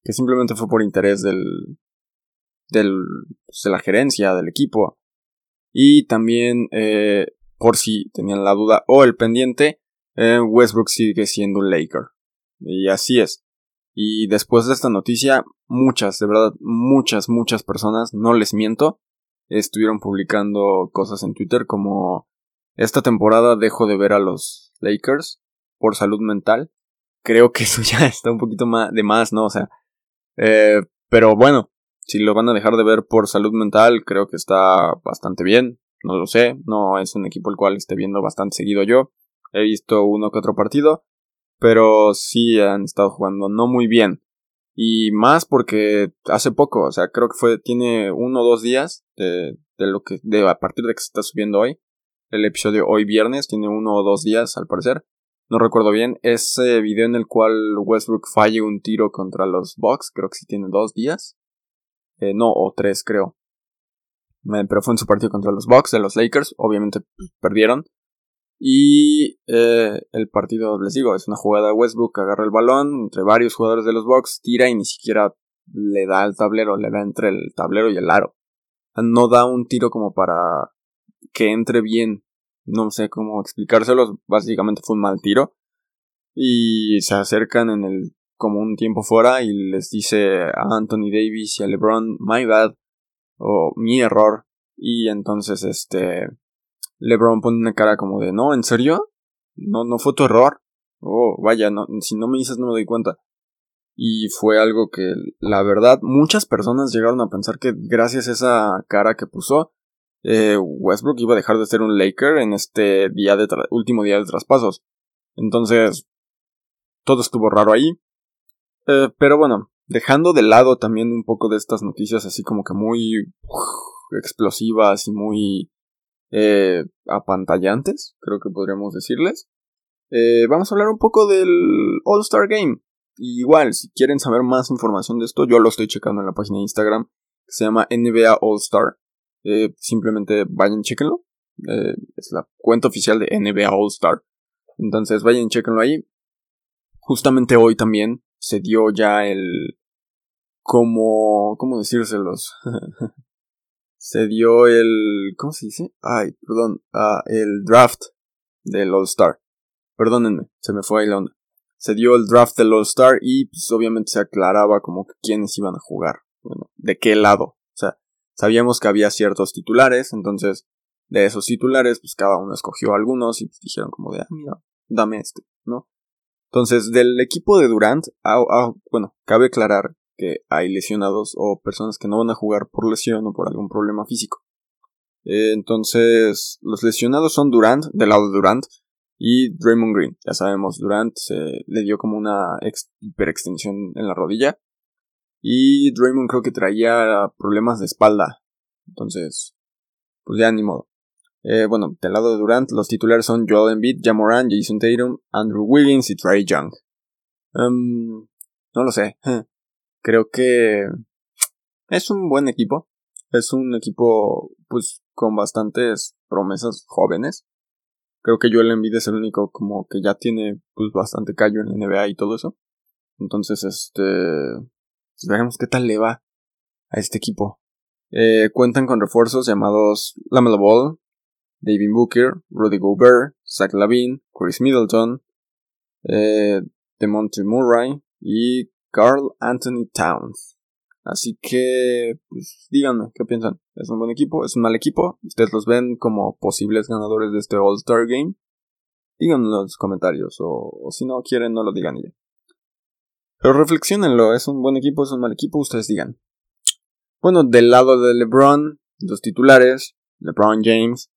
que 0.04 0.14
simplemente 0.14 0.56
fue 0.56 0.68
por 0.68 0.82
interés 0.82 1.22
del, 1.22 1.44
del 2.70 2.94
pues, 3.46 3.62
de 3.64 3.70
la 3.70 3.80
gerencia 3.80 4.34
del 4.34 4.48
equipo 4.48 4.98
y 5.74 6.08
también 6.08 6.68
eh, 6.72 7.28
por 7.58 7.78
si 7.78 8.10
tenían 8.12 8.44
la 8.44 8.54
duda 8.54 8.84
o 8.88 9.04
el 9.04 9.16
pendiente, 9.16 9.82
eh, 10.16 10.40
Westbrook 10.40 10.90
sigue 10.90 11.26
siendo 11.26 11.60
un 11.60 11.70
Laker 11.70 12.08
y 12.60 12.88
así 12.88 13.20
es. 13.20 13.44
Y 13.94 14.28
después 14.28 14.68
de 14.68 14.74
esta 14.74 14.90
noticia, 14.90 15.44
muchas, 15.68 16.18
de 16.20 16.28
verdad, 16.28 16.54
muchas, 16.60 17.28
muchas 17.30 17.64
personas, 17.64 18.14
no 18.14 18.34
les 18.34 18.54
miento, 18.54 19.02
estuvieron 19.60 20.00
publicando 20.00 20.90
cosas 20.92 21.24
en 21.24 21.34
Twitter 21.34 21.66
como 21.66 22.28
esta 22.76 23.02
temporada 23.02 23.56
dejo 23.56 23.86
de 23.86 23.98
ver 23.98 24.14
a 24.14 24.20
los 24.20 24.74
Lakers 24.80 25.42
por 25.78 25.96
salud 25.96 26.20
mental. 26.22 26.72
Creo 27.24 27.52
que 27.52 27.64
eso 27.66 27.82
ya 27.82 28.06
está 28.06 28.32
un 28.32 28.38
poquito 28.38 28.66
más 28.66 28.92
de 28.92 29.04
más, 29.04 29.34
¿no? 29.34 29.46
O 29.46 29.50
sea, 29.50 29.70
eh, 30.38 30.82
pero 31.10 31.36
bueno, 31.36 31.72
si 32.00 32.20
lo 32.20 32.34
van 32.34 32.50
a 32.50 32.54
dejar 32.54 32.76
de 32.76 32.84
ver 32.84 33.06
por 33.08 33.28
salud 33.28 33.52
mental, 33.52 34.04
creo 34.06 34.28
que 34.28 34.36
está 34.36 34.94
bastante 35.04 35.44
bien. 35.44 35.80
No 36.04 36.18
lo 36.18 36.26
sé, 36.26 36.58
no 36.66 36.98
es 36.98 37.16
un 37.16 37.26
equipo 37.26 37.52
el 37.52 37.58
cual 37.58 37.76
esté 37.76 37.96
viendo 37.96 38.22
bastante 38.22 38.56
seguido 38.56 38.84
yo. 38.84 39.12
He 39.54 39.62
visto 39.62 40.04
uno 40.04 40.32
que 40.32 40.40
otro 40.40 40.56
partido, 40.56 41.04
pero 41.60 42.14
sí 42.14 42.60
han 42.60 42.84
estado 42.84 43.12
jugando 43.12 43.50
no 43.50 43.68
muy 43.68 43.88
bien. 43.88 44.24
Y 44.76 45.12
más 45.12 45.46
porque 45.46 46.14
hace 46.26 46.52
poco, 46.52 46.88
o 46.88 46.92
sea, 46.92 47.10
creo 47.10 47.28
que 47.28 47.38
fue, 47.38 47.60
tiene 47.60 48.12
uno 48.12 48.42
o 48.42 48.46
dos 48.46 48.62
días 48.62 49.04
de, 49.18 49.58
de 49.78 49.88
lo 49.88 50.02
que, 50.04 50.20
de 50.24 50.48
a 50.48 50.56
partir 50.56 50.86
de 50.86 50.94
que 50.94 51.02
se 51.02 51.08
está 51.08 51.24
subiendo 51.24 51.60
hoy. 51.60 51.80
El 52.30 52.46
episodio 52.46 52.88
hoy 52.88 53.04
viernes 53.04 53.48
tiene 53.48 53.68
uno 53.68 53.94
o 53.94 54.04
dos 54.04 54.24
días 54.24 54.56
al 54.56 54.68
parecer. 54.68 55.04
No 55.50 55.60
recuerdo 55.60 55.92
bien. 55.92 56.18
Ese 56.22 56.80
video 56.80 57.06
en 57.06 57.16
el 57.16 57.28
cual 57.28 57.78
Westbrook 57.78 58.26
falle 58.34 58.62
un 58.62 58.80
tiro 58.82 59.12
contra 59.12 59.46
los 59.46 59.76
Bucks, 59.76 60.10
creo 60.10 60.30
que 60.30 60.38
sí 60.38 60.46
tiene 60.46 60.68
dos 60.70 60.94
días. 60.94 61.36
Eh, 62.20 62.34
no, 62.34 62.54
o 62.54 62.74
tres 62.74 63.04
creo. 63.04 63.36
Pero 64.44 64.82
fue 64.82 64.94
en 64.94 64.98
su 64.98 65.06
partido 65.06 65.30
contra 65.30 65.52
los 65.52 65.66
Bucks 65.66 65.92
de 65.92 66.00
los 66.00 66.16
Lakers. 66.16 66.56
Obviamente 66.58 67.02
perdieron. 67.42 67.84
Y 68.64 69.40
eh, 69.48 70.00
el 70.12 70.30
partido, 70.30 70.80
les 70.80 70.94
digo, 70.94 71.16
es 71.16 71.28
una 71.28 71.36
jugada 71.36 71.74
Westbrook, 71.74 72.20
agarra 72.20 72.44
el 72.44 72.52
balón 72.52 73.06
entre 73.06 73.24
varios 73.24 73.56
jugadores 73.56 73.86
de 73.86 73.92
los 73.94 74.06
Bucks, 74.06 74.40
tira 74.44 74.70
y 74.70 74.76
ni 74.76 74.86
siquiera 74.86 75.34
le 75.74 76.06
da 76.06 76.22
al 76.22 76.36
tablero, 76.36 76.78
le 76.78 76.92
da 76.92 77.02
entre 77.02 77.30
el 77.30 77.54
tablero 77.56 77.90
y 77.90 77.98
el 77.98 78.08
aro. 78.12 78.36
No 78.96 79.30
da 79.30 79.46
un 79.46 79.66
tiro 79.66 79.90
como 79.90 80.14
para 80.14 80.70
que 81.34 81.52
entre 81.52 81.82
bien. 81.82 82.24
No 82.64 82.92
sé 82.92 83.10
cómo 83.10 83.42
explicárselos, 83.42 84.14
básicamente 84.28 84.84
fue 84.86 84.96
un 84.96 85.02
mal 85.02 85.18
tiro. 85.24 85.56
Y 86.36 87.02
se 87.02 87.16
acercan 87.16 87.72
en 87.72 87.84
el 87.84 88.16
como 88.38 88.60
un 88.60 88.76
tiempo 88.76 89.02
fuera 89.02 89.42
y 89.42 89.72
les 89.72 89.90
dice 89.90 90.44
a 90.44 90.78
Anthony 90.78 91.10
Davis 91.12 91.60
y 91.60 91.64
a 91.64 91.68
LeBron, 91.68 92.18
my 92.20 92.46
bad, 92.46 92.76
o 93.40 93.74
mi 93.76 94.02
error. 94.02 94.46
Y 94.78 95.10
entonces 95.10 95.64
este 95.64 96.28
LeBron 97.02 97.42
pone 97.42 97.58
una 97.58 97.74
cara 97.74 97.98
como 97.98 98.20
de, 98.20 98.32
no, 98.32 98.54
¿en 98.54 98.64
serio? 98.64 99.10
No, 99.56 99.84
no 99.84 99.98
fue 99.98 100.14
tu 100.14 100.24
error. 100.24 100.62
Oh, 101.00 101.36
vaya, 101.42 101.72
no, 101.72 101.88
si 102.00 102.16
no 102.16 102.28
me 102.28 102.38
dices 102.38 102.58
no 102.58 102.68
me 102.68 102.74
doy 102.74 102.86
cuenta. 102.86 103.18
Y 103.96 104.30
fue 104.30 104.60
algo 104.60 104.90
que, 104.90 105.14
la 105.40 105.64
verdad, 105.64 106.00
muchas 106.02 106.46
personas 106.46 106.94
llegaron 106.94 107.20
a 107.20 107.30
pensar 107.30 107.58
que 107.60 107.74
gracias 107.76 108.28
a 108.28 108.32
esa 108.32 108.86
cara 108.88 109.16
que 109.16 109.26
puso, 109.26 109.74
eh, 110.24 110.58
Westbrook 110.58 111.20
iba 111.20 111.34
a 111.34 111.36
dejar 111.36 111.58
de 111.58 111.66
ser 111.66 111.82
un 111.82 111.98
Laker 111.98 112.38
en 112.38 112.54
este 112.54 113.10
día 113.10 113.36
de 113.36 113.48
último 113.72 114.04
día 114.04 114.20
de 114.20 114.26
traspasos. 114.26 114.84
Entonces, 115.36 116.08
todo 117.04 117.22
estuvo 117.22 117.50
raro 117.50 117.74
ahí. 117.74 118.00
Eh, 118.88 119.10
pero 119.18 119.38
bueno, 119.38 119.72
dejando 119.88 120.34
de 120.34 120.44
lado 120.44 120.78
también 120.78 121.12
un 121.12 121.24
poco 121.24 121.50
de 121.50 121.58
estas 121.58 121.82
noticias 121.82 122.26
así 122.26 122.44
como 122.44 122.64
que 122.64 122.74
muy 122.74 123.34
explosivas 124.12 125.08
y 125.08 125.12
muy 125.12 125.72
eh, 126.32 126.86
apantallantes, 127.08 128.16
creo 128.20 128.40
que 128.40 128.50
podríamos 128.50 128.94
decirles. 128.94 129.48
Eh, 130.10 130.48
vamos 130.50 130.72
a 130.72 130.76
hablar 130.76 130.90
un 130.90 130.98
poco 130.98 131.28
del 131.28 131.50
All 132.04 132.22
Star 132.22 132.48
Game. 132.48 132.82
igual, 133.18 133.74
si 133.74 133.90
quieren 133.92 134.20
saber 134.20 134.44
más 134.44 134.72
información 134.72 135.20
de 135.20 135.26
esto, 135.26 135.46
yo 135.48 135.60
lo 135.60 135.70
estoy 135.70 135.88
checando 135.88 136.22
en 136.22 136.28
la 136.28 136.34
página 136.34 136.58
de 136.58 136.64
Instagram 136.64 137.06
que 137.46 137.52
se 137.52 137.66
llama 137.66 137.88
NBA 137.90 138.38
All 138.42 138.58
Star. 138.58 138.98
Eh, 139.44 139.74
simplemente 139.78 140.46
vayan, 140.50 140.82
chequenlo. 140.82 141.24
Eh, 141.68 141.96
es 142.16 142.30
la 142.32 142.48
cuenta 142.58 142.88
oficial 142.88 143.20
de 143.20 143.28
NBA 143.40 143.70
All 143.70 143.88
Star. 143.88 144.24
Entonces 144.78 145.24
vayan, 145.24 145.50
chequenlo 145.50 145.82
ahí. 145.82 146.06
Justamente 147.00 147.56
hoy 147.56 147.76
también 147.76 148.24
se 148.38 148.60
dio 148.60 148.92
ya 148.94 149.26
el. 149.26 149.78
Como. 150.62 151.56
¿Cómo 151.58 151.80
decírselos? 151.80 152.54
se 154.02 154.28
dio 154.28 154.66
el... 154.66 155.36
¿Cómo 155.38 155.54
se 155.54 155.68
dice? 155.68 155.94
Ay, 156.02 156.32
perdón. 156.42 156.82
Ah, 156.92 157.22
el 157.28 157.64
draft 157.64 158.02
del 158.64 158.92
All 158.96 159.04
Star. 159.04 159.40
Perdónenme, 159.96 160.50
se 160.60 160.74
me 160.74 160.82
fue 160.82 161.02
ahí 161.04 161.08
la 161.08 161.20
onda. 161.20 161.32
Se 161.78 161.94
dio 161.94 162.16
el 162.16 162.26
draft 162.26 162.58
del 162.58 162.74
All 162.74 162.82
Star 162.82 163.20
y 163.22 163.46
pues 163.46 163.72
obviamente 163.72 164.12
se 164.12 164.20
aclaraba 164.20 164.82
como 164.82 165.06
que 165.06 165.14
quiénes 165.22 165.56
iban 165.60 165.76
a 165.76 165.80
jugar. 165.80 166.22
Bueno, 166.42 166.72
de 166.78 166.98
qué 166.98 167.16
lado. 167.16 167.44
O 167.44 167.76
sea, 167.76 168.00
sabíamos 168.36 168.80
que 168.80 168.88
había 168.88 169.12
ciertos 169.12 169.54
titulares, 169.54 170.14
entonces 170.14 170.68
de 171.08 171.26
esos 171.26 171.46
titulares 171.46 172.00
pues 172.00 172.16
cada 172.16 172.40
uno 172.40 172.56
escogió 172.56 172.96
algunos 172.96 173.40
y 173.42 173.52
dijeron 173.62 173.92
como 173.92 174.14
de, 174.14 174.22
ah, 174.22 174.28
mira, 174.32 174.64
dame 174.88 175.20
este, 175.20 175.44
¿no? 175.64 175.88
Entonces, 176.52 176.92
del 176.92 177.20
equipo 177.22 177.60
de 177.60 177.68
Durant, 177.68 178.08
ah, 178.24 178.44
ah, 178.50 178.74
bueno, 178.92 179.16
cabe 179.26 179.46
aclarar 179.46 179.96
que 180.22 180.44
hay 180.50 180.72
lesionados 180.72 181.34
o 181.36 181.60
personas 181.64 181.98
que 181.98 182.08
no 182.08 182.20
van 182.20 182.30
a 182.30 182.36
jugar 182.36 182.70
por 182.72 182.88
lesión 182.88 183.26
o 183.26 183.34
por 183.34 183.48
algún 183.48 183.68
problema 183.68 184.06
físico. 184.06 184.44
Eh, 185.24 185.54
entonces, 185.54 186.60
los 186.62 186.84
lesionados 186.84 187.34
son 187.34 187.50
Durant, 187.50 187.86
del 187.92 188.10
lado 188.10 188.28
de 188.28 188.34
Durant, 188.34 188.66
y 189.18 189.56
Draymond 189.58 189.96
Green. 189.96 190.18
Ya 190.24 190.34
sabemos, 190.34 190.78
Durant 190.78 191.14
se 191.16 191.64
le 191.66 191.82
dio 191.82 191.98
como 191.98 192.18
una 192.18 192.60
hiperextensión 193.00 193.94
en 193.96 194.08
la 194.08 194.14
rodilla. 194.14 194.60
Y 195.42 195.92
Draymond 195.94 196.30
creo 196.30 196.44
que 196.44 196.52
traía 196.52 197.32
problemas 197.38 197.80
de 197.80 197.86
espalda. 197.86 198.42
Entonces, 198.88 199.56
pues 200.24 200.40
ya 200.40 200.52
ni 200.52 200.62
modo. 200.62 200.88
Eh, 201.44 201.66
bueno, 201.66 201.98
del 202.00 202.14
lado 202.14 202.32
de 202.32 202.38
Durant, 202.38 202.72
los 202.72 202.88
titulares 202.88 203.26
son 203.26 203.48
Joel 203.50 203.74
Embiid, 203.74 204.02
Jamoran, 204.04 204.50
Jason 204.52 204.78
Tatum, 204.78 205.18
Andrew 205.32 205.66
Wiggins 205.68 206.12
y 206.12 206.16
Trey 206.16 206.46
Young. 206.46 206.72
Um, 207.56 208.28
no 208.76 208.84
lo 208.84 208.92
sé. 208.92 209.18
Creo 210.02 210.30
que 210.32 210.88
es 211.90 212.10
un 212.10 212.30
buen 212.30 212.48
equipo. 212.48 212.88
Es 213.32 213.54
un 213.54 213.76
equipo, 213.76 214.52
pues, 214.68 215.02
con 215.14 215.36
bastantes 215.36 216.16
promesas 216.28 216.84
jóvenes. 216.88 217.46
Creo 218.22 218.38
que 218.40 218.50
Joel 218.52 218.72
Embiid 218.72 218.96
es 218.96 219.08
el 219.08 219.16
único 219.16 219.52
como 219.52 219.88
que 219.90 220.02
ya 220.04 220.16
tiene, 220.16 220.62
pues, 220.74 220.92
bastante 220.94 221.34
callo 221.34 221.62
en 221.62 221.68
la 221.68 221.88
NBA 221.88 222.10
y 222.10 222.16
todo 222.16 222.36
eso. 222.36 222.58
Entonces, 223.20 223.64
este, 223.64 224.02
pues, 224.02 225.28
veremos 225.30 225.58
qué 225.58 225.68
tal 225.68 225.88
le 225.88 225.98
va 225.98 226.24
a 226.90 227.00
este 227.00 227.18
equipo. 227.18 227.60
Eh, 228.12 228.50
cuentan 228.54 228.86
con 228.86 229.00
refuerzos 229.00 229.48
llamados 229.48 230.16
Lamelo 230.30 230.58
Ball, 230.58 231.00
David 231.62 231.90
Booker, 231.94 232.34
Rudy 232.50 232.80
Gobert, 232.80 233.36
Zach 233.48 233.74
Lavine, 233.74 234.22
Chris 234.34 234.60
Middleton, 234.60 235.22
eh, 236.04 236.62
DeMonte 237.00 237.44
Murray 237.44 238.02
y 238.20 238.71
Carl 238.92 239.34
Anthony 239.40 239.88
Towns. 239.94 240.58
Así 241.04 241.38
que, 241.42 242.20
pues, 242.30 242.68
díganme, 242.70 243.12
¿qué 243.16 243.26
piensan? 243.26 243.60
¿Es 243.76 243.90
un 243.90 243.98
buen 243.98 244.12
equipo? 244.12 244.46
¿Es 244.46 244.56
un 244.56 244.62
mal 244.62 244.76
equipo? 244.76 245.18
¿Ustedes 245.24 245.52
los 245.52 245.66
ven 245.66 245.96
como 245.98 246.38
posibles 246.38 246.88
ganadores 246.88 247.32
de 247.32 247.40
este 247.40 247.58
All-Star 247.58 248.06
Game? 248.08 248.36
Díganlo 249.18 249.46
en 249.46 249.52
los 249.52 249.78
comentarios, 249.78 250.38
o, 250.40 250.90
si 250.92 251.06
no 251.06 251.22
quieren, 251.24 251.54
no 251.54 251.64
lo 251.64 251.74
digan 251.74 251.96
ya. 251.96 252.12
Pero 253.40 253.54
reflexionenlo, 253.54 254.36
¿es 254.36 254.48
un 254.48 254.62
buen 254.62 254.78
equipo? 254.78 255.04
¿Es 255.04 255.12
un 255.12 255.22
mal 255.22 255.34
equipo? 255.34 255.60
Ustedes 255.60 255.88
digan. 255.88 256.20
Bueno, 257.22 257.44
del 257.44 257.72
lado 257.72 258.00
de 258.00 258.14
LeBron, 258.14 258.80
los 259.00 259.22
titulares, 259.22 259.96
LeBron 260.20 260.62
James, 260.64 261.12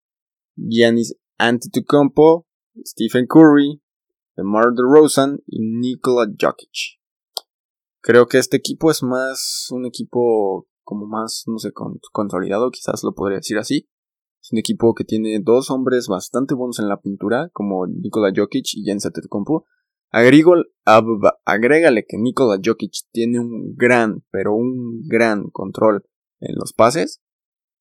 Giannis 0.57 1.17
Antetokounmpo, 1.39 2.47
Stephen 2.85 3.27
Curry, 3.27 3.83
DeMar 4.37 4.73
DeRozan 4.75 5.41
y 5.47 5.61
Nikola 5.61 6.27
Jokic. 6.41 7.04
Creo 8.07 8.27
que 8.27 8.37
este 8.37 8.59
equipo 8.59 8.91
es 8.91 9.03
más 9.03 9.69
un 9.71 9.87
equipo 9.87 10.67
como 10.83 11.07
más, 11.07 11.45
no 11.47 11.59
sé, 11.59 11.73
consolidado, 12.13 12.71
quizás 12.71 13.03
lo 13.03 13.15
podría 13.15 13.39
decir 13.39 13.57
así. 13.57 13.89
Es 14.43 14.53
un 14.53 14.59
equipo 14.59 14.95
que 14.95 15.05
tiene 15.05 15.41
dos 15.43 15.71
hombres 15.71 16.07
bastante 16.07 16.55
buenos 16.55 16.79
en 16.81 16.89
la 16.89 17.01
pintura, 17.01 17.49
como 17.55 17.87
Nikola 17.87 18.31
Jokic 18.37 18.67
y 18.75 18.85
Jens 18.85 19.07
Antetokounmpo. 19.07 19.65
agrégale 20.11 22.05
que 22.07 22.19
Nikola 22.19 22.61
Jokic 22.63 22.93
tiene 23.11 23.41
un 23.41 23.75
gran, 23.75 24.23
pero 24.31 24.55
un 24.55 25.01
gran 25.09 25.49
control 25.49 26.05
en 26.41 26.57
los 26.57 26.75
pases. 26.75 27.23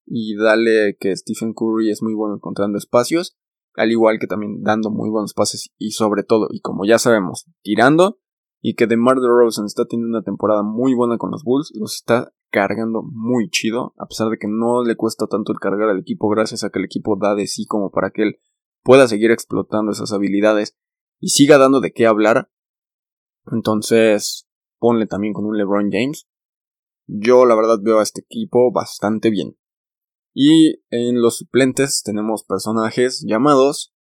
Y 0.06 0.38
dale 0.38 0.96
que 1.02 1.18
Stephen 1.18 1.54
Curry 1.54 1.92
es 1.92 2.02
muy 2.02 2.14
bueno 2.14 2.36
encontrando 2.36 2.78
espacios, 2.78 3.36
al 3.76 3.92
igual 3.92 4.20
que 4.20 4.28
también 4.28 4.64
dando 4.64 4.90
muy 4.90 5.10
buenos 5.10 5.34
pases 5.34 5.70
y 5.78 5.92
sobre 5.92 6.24
todo, 6.24 6.48
y 6.50 6.62
como 6.62 6.86
ya 6.86 6.98
sabemos, 6.98 7.46
tirando. 7.62 8.22
Y 8.66 8.76
que 8.76 8.88
DeMar 8.88 9.20
DeRozan 9.20 9.66
está 9.66 9.86
teniendo 9.86 10.18
una 10.18 10.24
temporada 10.24 10.64
muy 10.64 10.94
buena 10.94 11.18
con 11.18 11.32
los 11.32 11.44
Bulls, 11.44 11.74
los 11.76 11.96
está 11.96 12.34
cargando 12.50 13.04
muy 13.04 13.50
chido, 13.50 13.94
a 13.98 14.06
pesar 14.06 14.30
de 14.30 14.38
que 14.38 14.48
no 14.48 14.84
le 14.84 14.96
cuesta 14.96 15.28
tanto 15.28 15.52
el 15.52 15.60
cargar 15.60 15.90
al 15.90 16.00
equipo 16.00 16.30
gracias 16.30 16.64
a 16.64 16.70
que 16.70 16.80
el 16.80 16.86
equipo 16.86 17.18
da 17.20 17.36
de 17.36 17.46
sí 17.48 17.66
como 17.66 17.92
para 17.92 18.12
que 18.12 18.24
él 18.24 18.40
pueda 18.84 19.08
seguir 19.10 19.32
explotando 19.32 19.92
esas 19.92 20.14
habilidades 20.14 20.78
y 21.20 21.30
siga 21.30 21.58
dando 21.58 21.82
de 21.82 21.92
qué 21.92 22.08
hablar. 22.08 22.50
Entonces, 23.52 24.48
ponle 24.80 25.08
también 25.08 25.34
con 25.34 25.46
un 25.46 25.58
LeBron 25.58 25.90
James. 25.92 26.26
Yo 27.06 27.46
la 27.46 27.56
verdad 27.56 27.80
veo 27.82 28.00
a 28.00 28.04
este 28.04 28.22
equipo 28.22 28.72
bastante 28.72 29.30
bien. 29.30 29.58
Y 30.34 30.84
en 30.90 31.22
los 31.22 31.38
suplentes 31.38 32.02
tenemos 32.02 32.46
personajes 32.46 33.26
llamados 33.28 33.94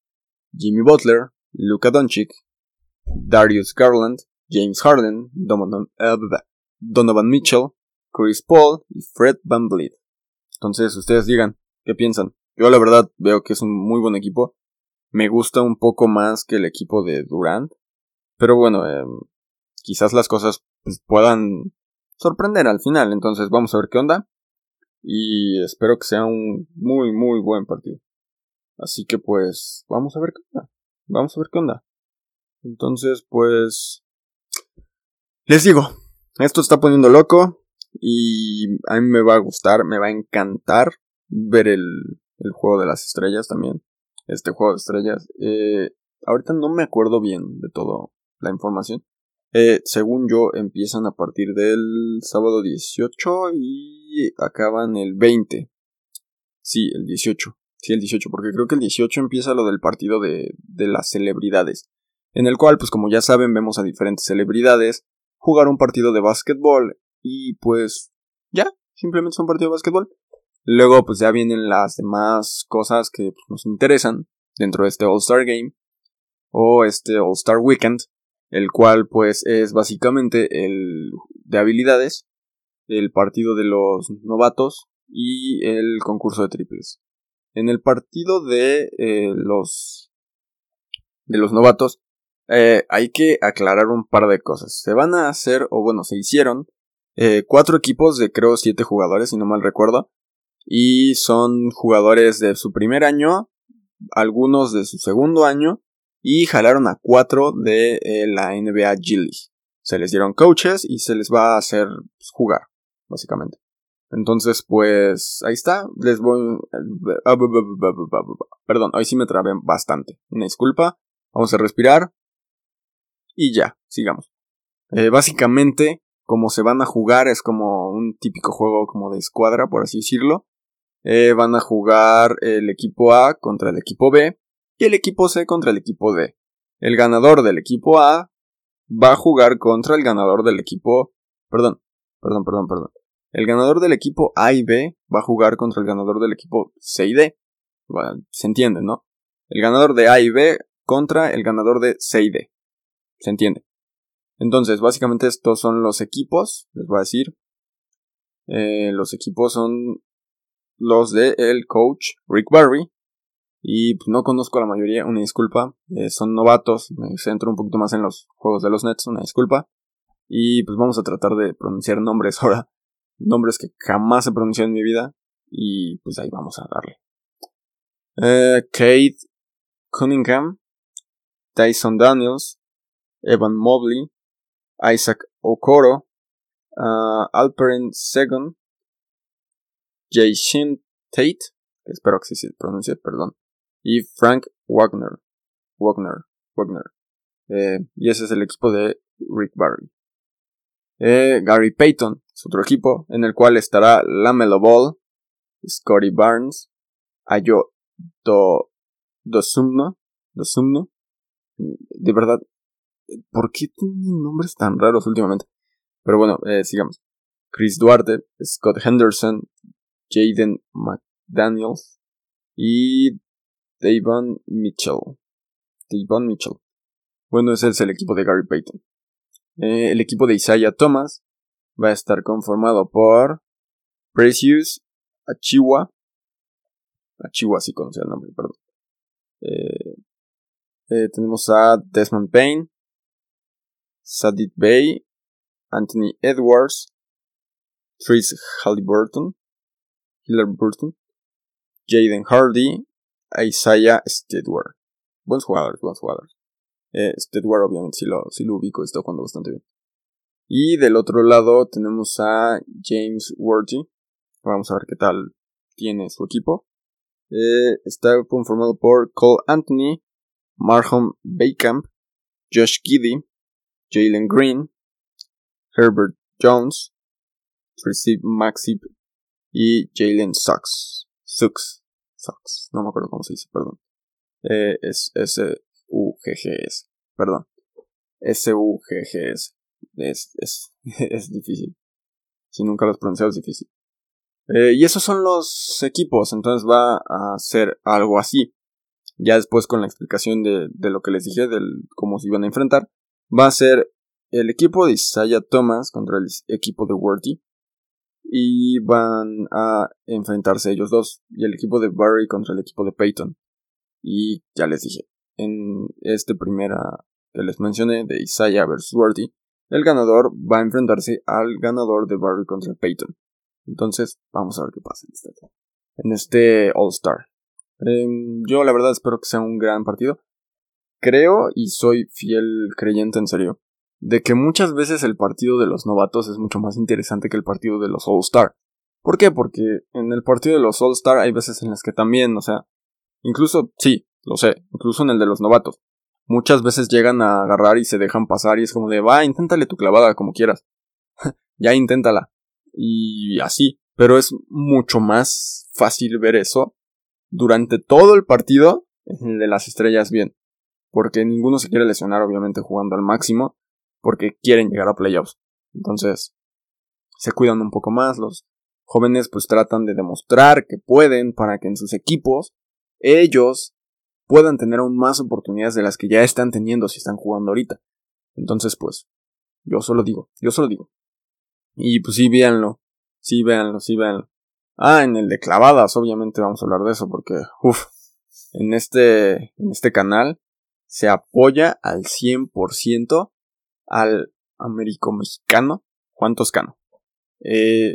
Jimmy 0.55 0.81
Butler, 0.81 1.31
Luka 1.51 1.91
Doncic, 1.91 2.31
Darius 3.05 3.73
Garland, 3.75 4.19
James 4.53 4.79
Harden, 4.81 5.31
eh, 5.99 6.17
Donovan 6.79 7.27
Mitchell, 7.27 7.69
Chris 8.11 8.43
Paul 8.43 8.83
y 8.89 9.01
Fred 9.01 9.37
Van 9.43 9.67
Vliet. 9.67 9.93
Entonces, 10.57 10.95
ustedes 10.95 11.25
digan, 11.25 11.57
¿qué 11.83 11.95
piensan? 11.95 12.35
Yo 12.55 12.69
la 12.69 12.77
verdad 12.77 13.11
veo 13.17 13.41
que 13.41 13.53
es 13.53 13.61
un 13.61 13.73
muy 13.73 13.99
buen 13.99 14.15
equipo. 14.15 14.55
Me 15.11 15.27
gusta 15.27 15.61
un 15.61 15.77
poco 15.77 16.07
más 16.07 16.45
que 16.45 16.57
el 16.57 16.65
equipo 16.65 17.03
de 17.03 17.23
Durant. 17.23 17.71
Pero 18.37 18.55
bueno, 18.55 18.87
em, 18.87 19.09
quizás 19.81 20.13
las 20.13 20.27
cosas 20.27 20.63
pues, 20.83 21.01
puedan 21.05 21.73
sorprender 22.17 22.67
al 22.67 22.79
final. 22.79 23.11
Entonces 23.11 23.49
vamos 23.49 23.73
a 23.73 23.77
ver 23.77 23.89
qué 23.91 23.97
onda. 23.97 24.27
Y 25.01 25.61
espero 25.63 25.97
que 25.97 26.07
sea 26.07 26.25
un 26.25 26.67
muy, 26.75 27.11
muy 27.11 27.41
buen 27.41 27.65
partido. 27.65 27.99
Así 28.77 29.05
que 29.05 29.17
pues 29.17 29.85
vamos 29.89 30.15
a 30.15 30.19
ver 30.19 30.33
qué 30.35 30.41
onda. 30.53 30.69
Vamos 31.07 31.35
a 31.35 31.41
ver 31.41 31.49
qué 31.51 31.59
onda. 31.59 31.83
Entonces 32.63 33.25
pues... 33.27 34.03
Les 35.45 35.65
digo, 35.65 35.89
esto 36.39 36.61
está 36.61 36.79
poniendo 36.79 37.09
loco. 37.09 37.63
Y 37.99 38.77
a 38.87 38.99
mí 38.99 39.07
me 39.07 39.21
va 39.21 39.35
a 39.35 39.39
gustar, 39.39 39.83
me 39.85 39.99
va 39.99 40.07
a 40.07 40.11
encantar 40.11 40.93
ver 41.27 41.67
el, 41.67 41.83
el 42.37 42.51
juego 42.53 42.79
de 42.79 42.87
las 42.87 43.05
estrellas 43.05 43.47
también. 43.47 43.83
Este 44.27 44.51
juego 44.51 44.73
de 44.73 44.77
estrellas. 44.77 45.27
Eh, 45.39 45.89
ahorita 46.25 46.53
no 46.53 46.73
me 46.73 46.83
acuerdo 46.83 47.19
bien 47.19 47.59
de 47.59 47.69
toda 47.69 48.07
la 48.39 48.49
información. 48.51 49.03
Eh, 49.51 49.81
según 49.83 50.27
yo, 50.29 50.49
empiezan 50.53 51.05
a 51.05 51.11
partir 51.11 51.53
del 51.53 52.19
sábado 52.21 52.63
18 52.63 53.51
y 53.53 54.33
acaban 54.37 54.95
el 54.95 55.13
20. 55.13 55.69
Sí, 56.61 56.89
el 56.95 57.05
18. 57.05 57.57
Sí, 57.77 57.93
el 57.93 57.99
18, 57.99 58.29
porque 58.31 58.51
creo 58.53 58.65
que 58.65 58.75
el 58.75 58.81
18 58.81 59.19
empieza 59.19 59.53
lo 59.53 59.65
del 59.65 59.81
partido 59.81 60.21
de, 60.21 60.55
de 60.57 60.87
las 60.87 61.09
celebridades. 61.09 61.89
En 62.31 62.47
el 62.47 62.57
cual, 62.57 62.77
pues 62.77 62.89
como 62.89 63.11
ya 63.11 63.21
saben, 63.21 63.53
vemos 63.53 63.77
a 63.77 63.83
diferentes 63.83 64.25
celebridades 64.25 65.05
jugar 65.43 65.67
un 65.67 65.77
partido 65.77 66.13
de 66.13 66.21
básquetbol 66.21 66.97
y 67.21 67.55
pues 67.55 68.13
ya, 68.51 68.65
simplemente 68.93 69.33
es 69.33 69.39
un 69.39 69.45
partido 69.45 69.69
de 69.69 69.73
básquetbol. 69.73 70.09
Luego 70.63 71.03
pues 71.05 71.19
ya 71.19 71.31
vienen 71.31 71.67
las 71.67 71.97
demás 71.97 72.65
cosas 72.69 73.09
que 73.11 73.33
pues, 73.33 73.45
nos 73.49 73.65
interesan 73.65 74.29
dentro 74.57 74.83
de 74.85 74.89
este 74.89 75.03
All-Star 75.03 75.45
Game 75.45 75.73
o 76.51 76.85
este 76.85 77.19
All-Star 77.19 77.57
Weekend, 77.57 77.99
el 78.51 78.71
cual 78.71 79.09
pues 79.09 79.45
es 79.45 79.73
básicamente 79.73 80.65
el 80.65 81.11
de 81.43 81.57
habilidades, 81.57 82.25
el 82.87 83.11
partido 83.11 83.53
de 83.55 83.65
los 83.65 84.09
novatos 84.23 84.85
y 85.09 85.65
el 85.67 85.97
concurso 86.01 86.43
de 86.43 86.47
triples. 86.47 87.01
En 87.53 87.67
el 87.67 87.81
partido 87.81 88.45
de 88.45 88.89
eh, 88.97 89.33
los 89.35 90.09
de 91.25 91.37
los 91.37 91.51
novatos 91.51 92.01
eh, 92.53 92.85
hay 92.89 93.09
que 93.09 93.39
aclarar 93.41 93.87
un 93.87 94.05
par 94.05 94.27
de 94.27 94.39
cosas. 94.39 94.79
Se 94.79 94.93
van 94.93 95.15
a 95.15 95.27
hacer, 95.27 95.67
o 95.71 95.81
bueno, 95.81 96.03
se 96.03 96.17
hicieron 96.17 96.67
eh, 97.15 97.43
cuatro 97.47 97.77
equipos 97.77 98.17
de 98.17 98.31
creo 98.31 98.57
siete 98.57 98.83
jugadores, 98.83 99.31
si 99.31 99.37
no 99.37 99.45
mal 99.45 99.63
recuerdo. 99.63 100.11
Y 100.65 101.15
son 101.15 101.71
jugadores 101.71 102.39
de 102.39 102.55
su 102.55 102.71
primer 102.71 103.03
año, 103.03 103.49
algunos 104.11 104.71
de 104.71 104.85
su 104.85 104.97
segundo 104.97 105.45
año, 105.45 105.81
y 106.21 106.45
jalaron 106.45 106.87
a 106.87 106.99
cuatro 107.01 107.51
de 107.51 107.95
eh, 108.01 108.27
la 108.27 108.51
NBA 108.51 108.93
G 108.95 109.17
League. 109.17 109.49
Se 109.81 109.99
les 109.99 110.11
dieron 110.11 110.33
coaches 110.33 110.85
y 110.85 110.99
se 110.99 111.15
les 111.15 111.29
va 111.33 111.55
a 111.55 111.57
hacer 111.57 111.87
pues, 111.87 112.29
jugar, 112.31 112.61
básicamente. 113.09 113.57
Entonces, 114.11 114.63
pues 114.65 115.41
ahí 115.43 115.53
está. 115.53 115.87
Les 115.99 116.19
voy. 116.19 116.59
Perdón, 118.65 118.91
hoy 118.93 119.05
sí 119.05 119.15
me 119.15 119.25
trabé 119.25 119.51
bastante. 119.63 120.19
Una 120.29 120.45
disculpa. 120.45 120.99
Vamos 121.33 121.53
a 121.53 121.57
respirar. 121.57 122.13
Y 123.35 123.53
ya, 123.53 123.77
sigamos. 123.87 124.31
Eh, 124.91 125.09
básicamente, 125.09 126.01
como 126.23 126.49
se 126.49 126.61
van 126.61 126.81
a 126.81 126.85
jugar, 126.85 127.27
es 127.27 127.41
como 127.41 127.89
un 127.89 128.15
típico 128.19 128.51
juego 128.51 128.85
como 128.85 129.11
de 129.11 129.19
escuadra, 129.19 129.67
por 129.67 129.83
así 129.83 129.99
decirlo. 129.99 130.45
Eh, 131.03 131.33
van 131.33 131.55
a 131.55 131.59
jugar 131.59 132.37
el 132.41 132.69
equipo 132.69 133.13
A 133.13 133.33
contra 133.35 133.71
el 133.71 133.77
equipo 133.77 134.09
B 134.09 134.39
y 134.77 134.85
el 134.85 134.93
equipo 134.93 135.27
C 135.27 135.45
contra 135.45 135.71
el 135.71 135.77
equipo 135.77 136.13
D. 136.13 136.35
El 136.79 136.95
ganador 136.95 137.43
del 137.43 137.57
equipo 137.57 137.99
A 137.99 138.31
va 138.89 139.13
a 139.13 139.15
jugar 139.15 139.57
contra 139.57 139.95
el 139.95 140.03
ganador 140.03 140.43
del 140.43 140.59
equipo... 140.59 141.13
Perdón, 141.49 141.81
perdón, 142.21 142.43
perdón, 142.43 142.67
perdón. 142.67 142.91
El 143.31 143.47
ganador 143.47 143.79
del 143.79 143.93
equipo 143.93 144.31
A 144.35 144.53
y 144.53 144.63
B 144.63 144.95
va 145.13 145.19
a 145.19 145.23
jugar 145.23 145.57
contra 145.57 145.81
el 145.81 145.87
ganador 145.87 146.21
del 146.21 146.33
equipo 146.33 146.71
C 146.77 147.07
y 147.07 147.13
D. 147.13 147.37
se 148.29 148.47
entiende, 148.47 148.81
¿no? 148.81 149.05
El 149.49 149.61
ganador 149.61 149.95
de 149.95 150.07
A 150.07 150.19
y 150.19 150.29
B 150.29 150.59
contra 150.85 151.31
el 151.31 151.43
ganador 151.43 151.79
de 151.79 151.95
C 151.99 152.21
y 152.21 152.29
D. 152.29 152.52
Se 153.23 153.29
entiende. 153.29 153.63
Entonces, 154.37 154.81
básicamente 154.81 155.27
estos 155.27 155.61
son 155.61 155.81
los 155.81 156.01
equipos, 156.01 156.67
les 156.73 156.85
voy 156.87 156.97
a 156.97 157.07
decir. 157.07 157.37
Eh, 158.47 158.91
los 158.91 159.13
equipos 159.13 159.53
son 159.53 160.03
los 160.77 161.13
de 161.13 161.33
el 161.37 161.65
coach 161.65 162.15
Rick 162.27 162.47
Barry. 162.51 162.91
Y 163.61 163.95
pues, 163.95 164.09
no 164.09 164.23
conozco 164.23 164.57
a 164.57 164.63
la 164.63 164.67
mayoría, 164.67 165.05
una 165.05 165.21
disculpa. 165.21 165.73
Eh, 165.95 166.09
son 166.09 166.35
novatos, 166.35 166.91
me 166.97 167.15
centro 167.15 167.49
un 167.49 167.55
poquito 167.55 167.77
más 167.77 167.93
en 167.93 168.01
los 168.01 168.27
juegos 168.35 168.61
de 168.61 168.69
los 168.69 168.83
Nets, 168.83 169.07
una 169.07 169.21
disculpa. 169.21 169.69
Y 170.27 170.65
pues 170.65 170.77
vamos 170.77 170.99
a 170.99 171.03
tratar 171.03 171.31
de 171.37 171.53
pronunciar 171.53 172.01
nombres 172.01 172.43
ahora. 172.43 172.69
Nombres 173.19 173.57
que 173.57 173.67
jamás 173.79 174.27
he 174.27 174.33
pronunciado 174.33 174.67
en 174.67 174.73
mi 174.73 174.83
vida. 174.83 175.15
Y 175.49 175.99
pues 175.99 176.19
ahí 176.19 176.29
vamos 176.29 176.59
a 176.59 176.67
darle. 176.69 176.97
Eh, 178.17 178.63
Kate 178.69 179.15
Cunningham, 179.91 180.59
Tyson 181.55 181.97
Daniels, 181.97 182.59
Evan 183.23 183.55
Mobley, 183.55 184.09
Isaac 184.81 185.19
Okoro, 185.41 186.07
uh, 186.77 187.25
Alperen 187.33 187.91
Segon, 187.91 188.55
Jason 190.11 190.83
Tate, 191.11 191.39
espero 191.85 192.19
que 192.19 192.35
se 192.35 192.53
pronuncie, 192.57 192.95
perdón, 192.95 193.35
y 193.83 194.01
Frank 194.15 194.47
Wagner. 194.67 195.19
Wagner, 195.77 196.25
Wagner. 196.55 196.83
Eh, 197.49 197.79
y 197.95 198.09
ese 198.09 198.25
es 198.25 198.31
el 198.31 198.41
equipo 198.41 198.71
de 198.71 199.01
Rick 199.19 199.53
Barry. 199.55 199.91
Eh, 200.99 201.41
Gary 201.43 201.71
Payton 201.71 202.23
es 202.33 202.45
otro 202.45 202.61
equipo 202.61 203.05
en 203.09 203.23
el 203.23 203.33
cual 203.33 203.57
estará 203.57 204.03
Lamelo 204.05 204.59
Ball, 204.59 204.93
Scotty 205.67 206.11
Barnes, 206.11 206.69
Ayo 207.25 207.73
Do, 208.23 208.71
Dosumno, 209.23 209.97
Dosumno. 210.33 210.89
De 211.57 212.13
verdad, 212.13 212.39
¿Por 213.31 213.51
qué 213.51 213.67
tienen 213.67 214.21
nombres 214.21 214.55
tan 214.55 214.79
raros 214.79 215.07
últimamente? 215.07 215.45
Pero 216.03 216.17
bueno, 216.17 216.39
eh, 216.45 216.63
sigamos. 216.63 217.01
Chris 217.51 217.77
Duarte, 217.77 218.25
Scott 218.43 218.77
Henderson, 218.83 219.41
Jaden 220.09 220.57
McDaniels 220.73 221.99
y 222.55 223.19
Davon 223.79 224.41
Mitchell. 224.45 225.17
Davon 225.89 226.27
Mitchell. 226.27 226.53
Bueno, 227.29 227.53
ese 227.53 227.69
es 227.69 227.81
el 227.81 227.89
equipo 227.89 228.15
de 228.15 228.23
Gary 228.23 228.45
Payton. 228.47 228.81
Eh, 229.57 229.91
el 229.91 230.01
equipo 230.01 230.27
de 230.27 230.35
Isaiah 230.35 230.71
Thomas 230.71 231.23
va 231.81 231.89
a 231.89 231.93
estar 231.93 232.23
conformado 232.23 232.89
por 232.89 233.41
Precious 234.13 234.83
Achiwa. 235.27 235.91
Achiwa, 237.19 237.59
sí 237.59 237.73
conocía 237.73 238.03
el 238.03 238.09
nombre, 238.09 238.31
perdón. 238.35 238.53
Eh, 239.41 241.09
tenemos 241.09 241.49
a 241.49 241.77
Desmond 241.83 242.29
Payne, 242.29 242.69
Sadit 244.03 244.53
Bay, 244.55 245.05
Anthony 245.71 246.13
Edwards, 246.21 246.91
Tris 247.99 248.35
Halliburton, 248.63 249.35
Hiller 250.25 250.45
Burton, 250.45 250.95
Jaden 251.87 252.23
Hardy, 252.25 252.85
Isaiah 253.37 254.01
Stedward. 254.05 254.75
Buenos 255.25 255.45
jugadores, 255.45 255.79
buenos 255.81 255.99
jugadores. 255.99 256.35
Eh, 256.91 257.13
Stedward 257.17 257.63
obviamente 257.63 257.97
si 257.97 258.05
lo, 258.05 258.25
si 258.29 258.43
lo 258.43 258.57
ubico, 258.57 258.83
está 258.83 259.01
jugando 259.01 259.23
bastante 259.23 259.51
bien. 259.51 259.63
Y 260.47 260.77
del 260.77 260.95
otro 260.95 261.23
lado 261.23 261.67
tenemos 261.67 262.19
a 262.19 262.59
James 262.83 263.33
Worthy. 263.37 263.89
Vamos 264.43 264.69
a 264.69 264.75
ver 264.75 264.83
qué 264.87 264.95
tal 264.95 265.33
tiene 265.75 266.09
su 266.09 266.25
equipo. 266.25 266.67
Eh, 267.29 267.79
está 267.85 268.23
conformado 268.27 268.77
por 268.77 269.11
Cole 269.13 269.41
Anthony, 269.47 270.03
Marham 270.57 271.13
Baycamp, 271.23 271.85
Josh 272.53 272.79
Giddy, 272.83 273.25
Jalen 273.93 274.27
Green, 274.27 274.69
Herbert 275.77 276.15
Jones, 276.41 276.93
Tracy 277.77 278.17
Maxip 278.23 278.81
y 279.51 279.89
Jalen 279.93 280.33
Sucks. 280.33 281.07
Sucks. 281.23 281.83
Sucks. 282.15 282.69
No 282.73 282.81
me 282.83 282.89
acuerdo 282.89 283.09
cómo 283.09 283.23
se 283.23 283.33
dice, 283.33 283.47
perdón. 283.51 283.79
Eh, 284.43 284.77
S-U-G-G-S. 285.13 285.45
Perdón. 287.15 287.45
S-U-G-G-S. 288.19 289.53
Es, 289.97 290.31
es, 290.37 290.73
es 291.11 291.31
difícil. 291.31 291.75
Si 292.49 292.63
nunca 292.63 292.85
lo 292.85 292.91
has 292.91 292.97
pronunciado 292.97 293.29
es 293.29 293.35
difícil. 293.35 293.69
Eh, 294.47 294.73
y 294.73 294.83
esos 294.83 295.03
son 295.03 295.23
los 295.23 295.81
equipos, 295.83 296.33
entonces 296.33 296.67
va 296.67 296.97
a 296.97 297.37
ser 297.37 297.79
algo 297.83 298.19
así. 298.19 298.53
Ya 299.17 299.35
después 299.35 299.67
con 299.67 299.81
la 299.81 299.87
explicación 299.87 300.43
de, 300.43 300.67
de 300.71 300.89
lo 300.89 301.01
que 301.01 301.11
les 301.11 301.23
dije, 301.25 301.47
de 301.47 301.59
cómo 301.95 302.19
se 302.19 302.27
iban 302.27 302.43
a 302.43 302.47
enfrentar, 302.47 302.89
va 303.37 303.47
a 303.47 303.51
ser 303.51 303.91
el 304.31 304.49
equipo 304.49 304.85
de 304.85 304.93
Isaiah 304.93 305.41
Thomas 305.41 305.91
contra 305.91 306.17
el 306.17 306.27
equipo 306.47 306.85
de 306.85 306.93
Worthy. 306.93 307.41
Y 308.25 308.79
van 308.79 309.47
a 309.51 309.89
enfrentarse 310.05 310.71
ellos 310.71 310.89
dos. 310.89 311.21
Y 311.29 311.45
el 311.45 311.53
equipo 311.53 311.79
de 311.79 311.89
Barry 311.89 312.27
contra 312.27 312.53
el 312.53 312.61
equipo 312.61 312.83
de 312.85 312.91
Peyton. 312.91 313.35
Y 314.01 314.43
ya 314.55 314.67
les 314.67 314.81
dije, 314.81 315.07
en 315.37 315.87
este 316.01 316.35
primera 316.35 317.05
que 317.33 317.41
les 317.41 317.59
mencioné 317.59 318.05
de 318.05 318.21
Isaiah 318.21 318.65
versus 318.65 318.93
Worthy, 318.93 319.33
el 319.69 319.83
ganador 319.83 320.31
va 320.33 320.59
a 320.59 320.61
enfrentarse 320.61 321.23
al 321.25 321.57
ganador 321.59 322.07
de 322.07 322.17
Barry 322.17 322.45
contra 322.45 322.73
Peyton. 322.75 323.15
Entonces, 323.65 324.19
vamos 324.31 324.59
a 324.59 324.63
ver 324.63 324.71
qué 324.73 324.81
pasa 324.81 325.07
en 325.07 325.13
este, 325.13 325.47
en 325.97 326.11
este 326.11 326.71
All 326.75 326.89
Star. 326.89 327.27
Em, 327.79 328.43
yo 328.47 328.63
la 328.63 328.73
verdad 328.73 328.91
espero 328.91 329.19
que 329.19 329.27
sea 329.27 329.41
un 329.41 329.57
gran 329.57 329.83
partido. 329.83 330.19
Creo 331.03 331.49
y 331.53 331.67
soy 331.67 332.05
fiel 332.13 332.69
creyente 332.77 333.19
en 333.19 333.27
serio 333.27 333.59
de 333.99 334.21
que 334.21 334.35
muchas 334.35 334.73
veces 334.73 335.03
el 335.03 335.17
partido 335.17 335.59
de 335.59 335.67
los 335.67 335.85
novatos 335.85 336.29
es 336.29 336.37
mucho 336.37 336.59
más 336.59 336.77
interesante 336.77 337.27
que 337.27 337.35
el 337.35 337.43
partido 337.43 337.77
de 337.77 337.89
los 337.89 338.05
All 338.07 338.21
Star. 338.21 338.55
¿Por 339.01 339.17
qué? 339.17 339.29
Porque 339.29 339.81
en 339.91 340.13
el 340.13 340.23
partido 340.23 340.55
de 340.55 340.61
los 340.61 340.81
All 340.81 340.93
Star 340.93 341.17
hay 341.17 341.33
veces 341.33 341.61
en 341.61 341.71
las 341.71 341.81
que 341.81 341.91
también, 341.91 342.37
o 342.37 342.41
sea, 342.41 342.65
incluso, 343.21 343.73
sí, 343.77 344.07
lo 344.23 344.37
sé, 344.37 344.63
incluso 344.71 345.03
en 345.03 345.09
el 345.09 345.19
de 345.19 345.25
los 345.25 345.41
novatos, 345.41 345.81
muchas 346.25 346.63
veces 346.63 346.87
llegan 346.87 347.21
a 347.21 347.43
agarrar 347.43 347.77
y 347.77 347.83
se 347.83 347.97
dejan 347.97 348.25
pasar 348.25 348.59
y 348.59 348.63
es 348.63 348.71
como 348.71 348.89
de, 348.89 349.01
va, 349.01 349.25
inténtale 349.25 349.65
tu 349.65 349.75
clavada 349.75 350.15
como 350.15 350.31
quieras. 350.31 350.65
ya 351.57 351.73
inténtala 351.73 352.31
y 352.71 353.41
así. 353.41 353.77
Pero 353.95 354.17
es 354.17 354.33
mucho 354.47 355.01
más 355.01 355.69
fácil 355.73 356.17
ver 356.17 356.37
eso 356.37 356.77
durante 357.29 357.77
todo 357.77 358.15
el 358.15 358.23
partido 358.23 358.85
de 359.05 359.47
las 359.47 359.67
estrellas 359.67 360.11
bien. 360.11 360.33
Porque 360.93 361.25
ninguno 361.25 361.57
se 361.57 361.69
quiere 361.69 361.85
lesionar, 361.85 362.21
obviamente, 362.21 362.61
jugando 362.61 362.95
al 362.95 363.01
máximo. 363.01 363.57
Porque 363.99 364.37
quieren 364.43 364.69
llegar 364.69 364.87
a 364.87 364.93
playoffs. 364.93 365.39
Entonces, 365.73 366.35
se 367.17 367.31
cuidan 367.31 367.61
un 367.61 367.71
poco 367.71 367.89
más. 367.89 368.19
Los 368.19 368.45
jóvenes 368.83 369.27
pues 369.27 369.47
tratan 369.47 369.85
de 369.85 369.95
demostrar 369.95 370.67
que 370.67 370.77
pueden 370.77 371.33
para 371.33 371.57
que 371.57 371.67
en 371.67 371.77
sus 371.77 371.93
equipos 371.93 372.53
ellos 372.99 373.73
puedan 374.27 374.57
tener 374.57 374.79
aún 374.79 374.95
más 374.95 375.19
oportunidades 375.19 375.73
de 375.73 375.81
las 375.81 375.97
que 375.97 376.07
ya 376.07 376.21
están 376.21 376.51
teniendo 376.51 376.87
si 376.87 376.99
están 376.99 377.15
jugando 377.15 377.49
ahorita. 377.49 377.81
Entonces, 378.35 378.75
pues, 378.75 379.07
yo 379.63 379.81
solo 379.81 380.03
digo, 380.03 380.29
yo 380.41 380.51
solo 380.51 380.67
digo, 380.67 380.91
y 381.75 382.01
pues 382.01 382.17
sí, 382.17 382.29
véanlo. 382.29 382.81
Sí, 383.19 383.41
véanlo, 383.41 383.79
sí, 383.79 383.95
véanlo. 383.95 384.29
Ah, 384.77 385.03
en 385.03 385.15
el 385.15 385.27
de 385.27 385.39
clavadas, 385.39 385.95
obviamente 385.97 386.41
vamos 386.41 386.61
a 386.61 386.65
hablar 386.65 386.81
de 386.81 386.91
eso 386.91 387.09
porque, 387.09 387.35
uff, 387.63 387.85
en 388.53 388.73
este, 388.73 389.53
en 389.57 389.71
este 389.71 389.91
canal 389.91 390.39
se 390.93 391.09
apoya 391.09 391.79
al 391.81 392.03
100% 392.03 393.31
al 393.87 394.31
américo-mexicano 394.59 395.83
Juan 396.11 396.35
Toscano. 396.35 396.77
Eh, 397.39 397.93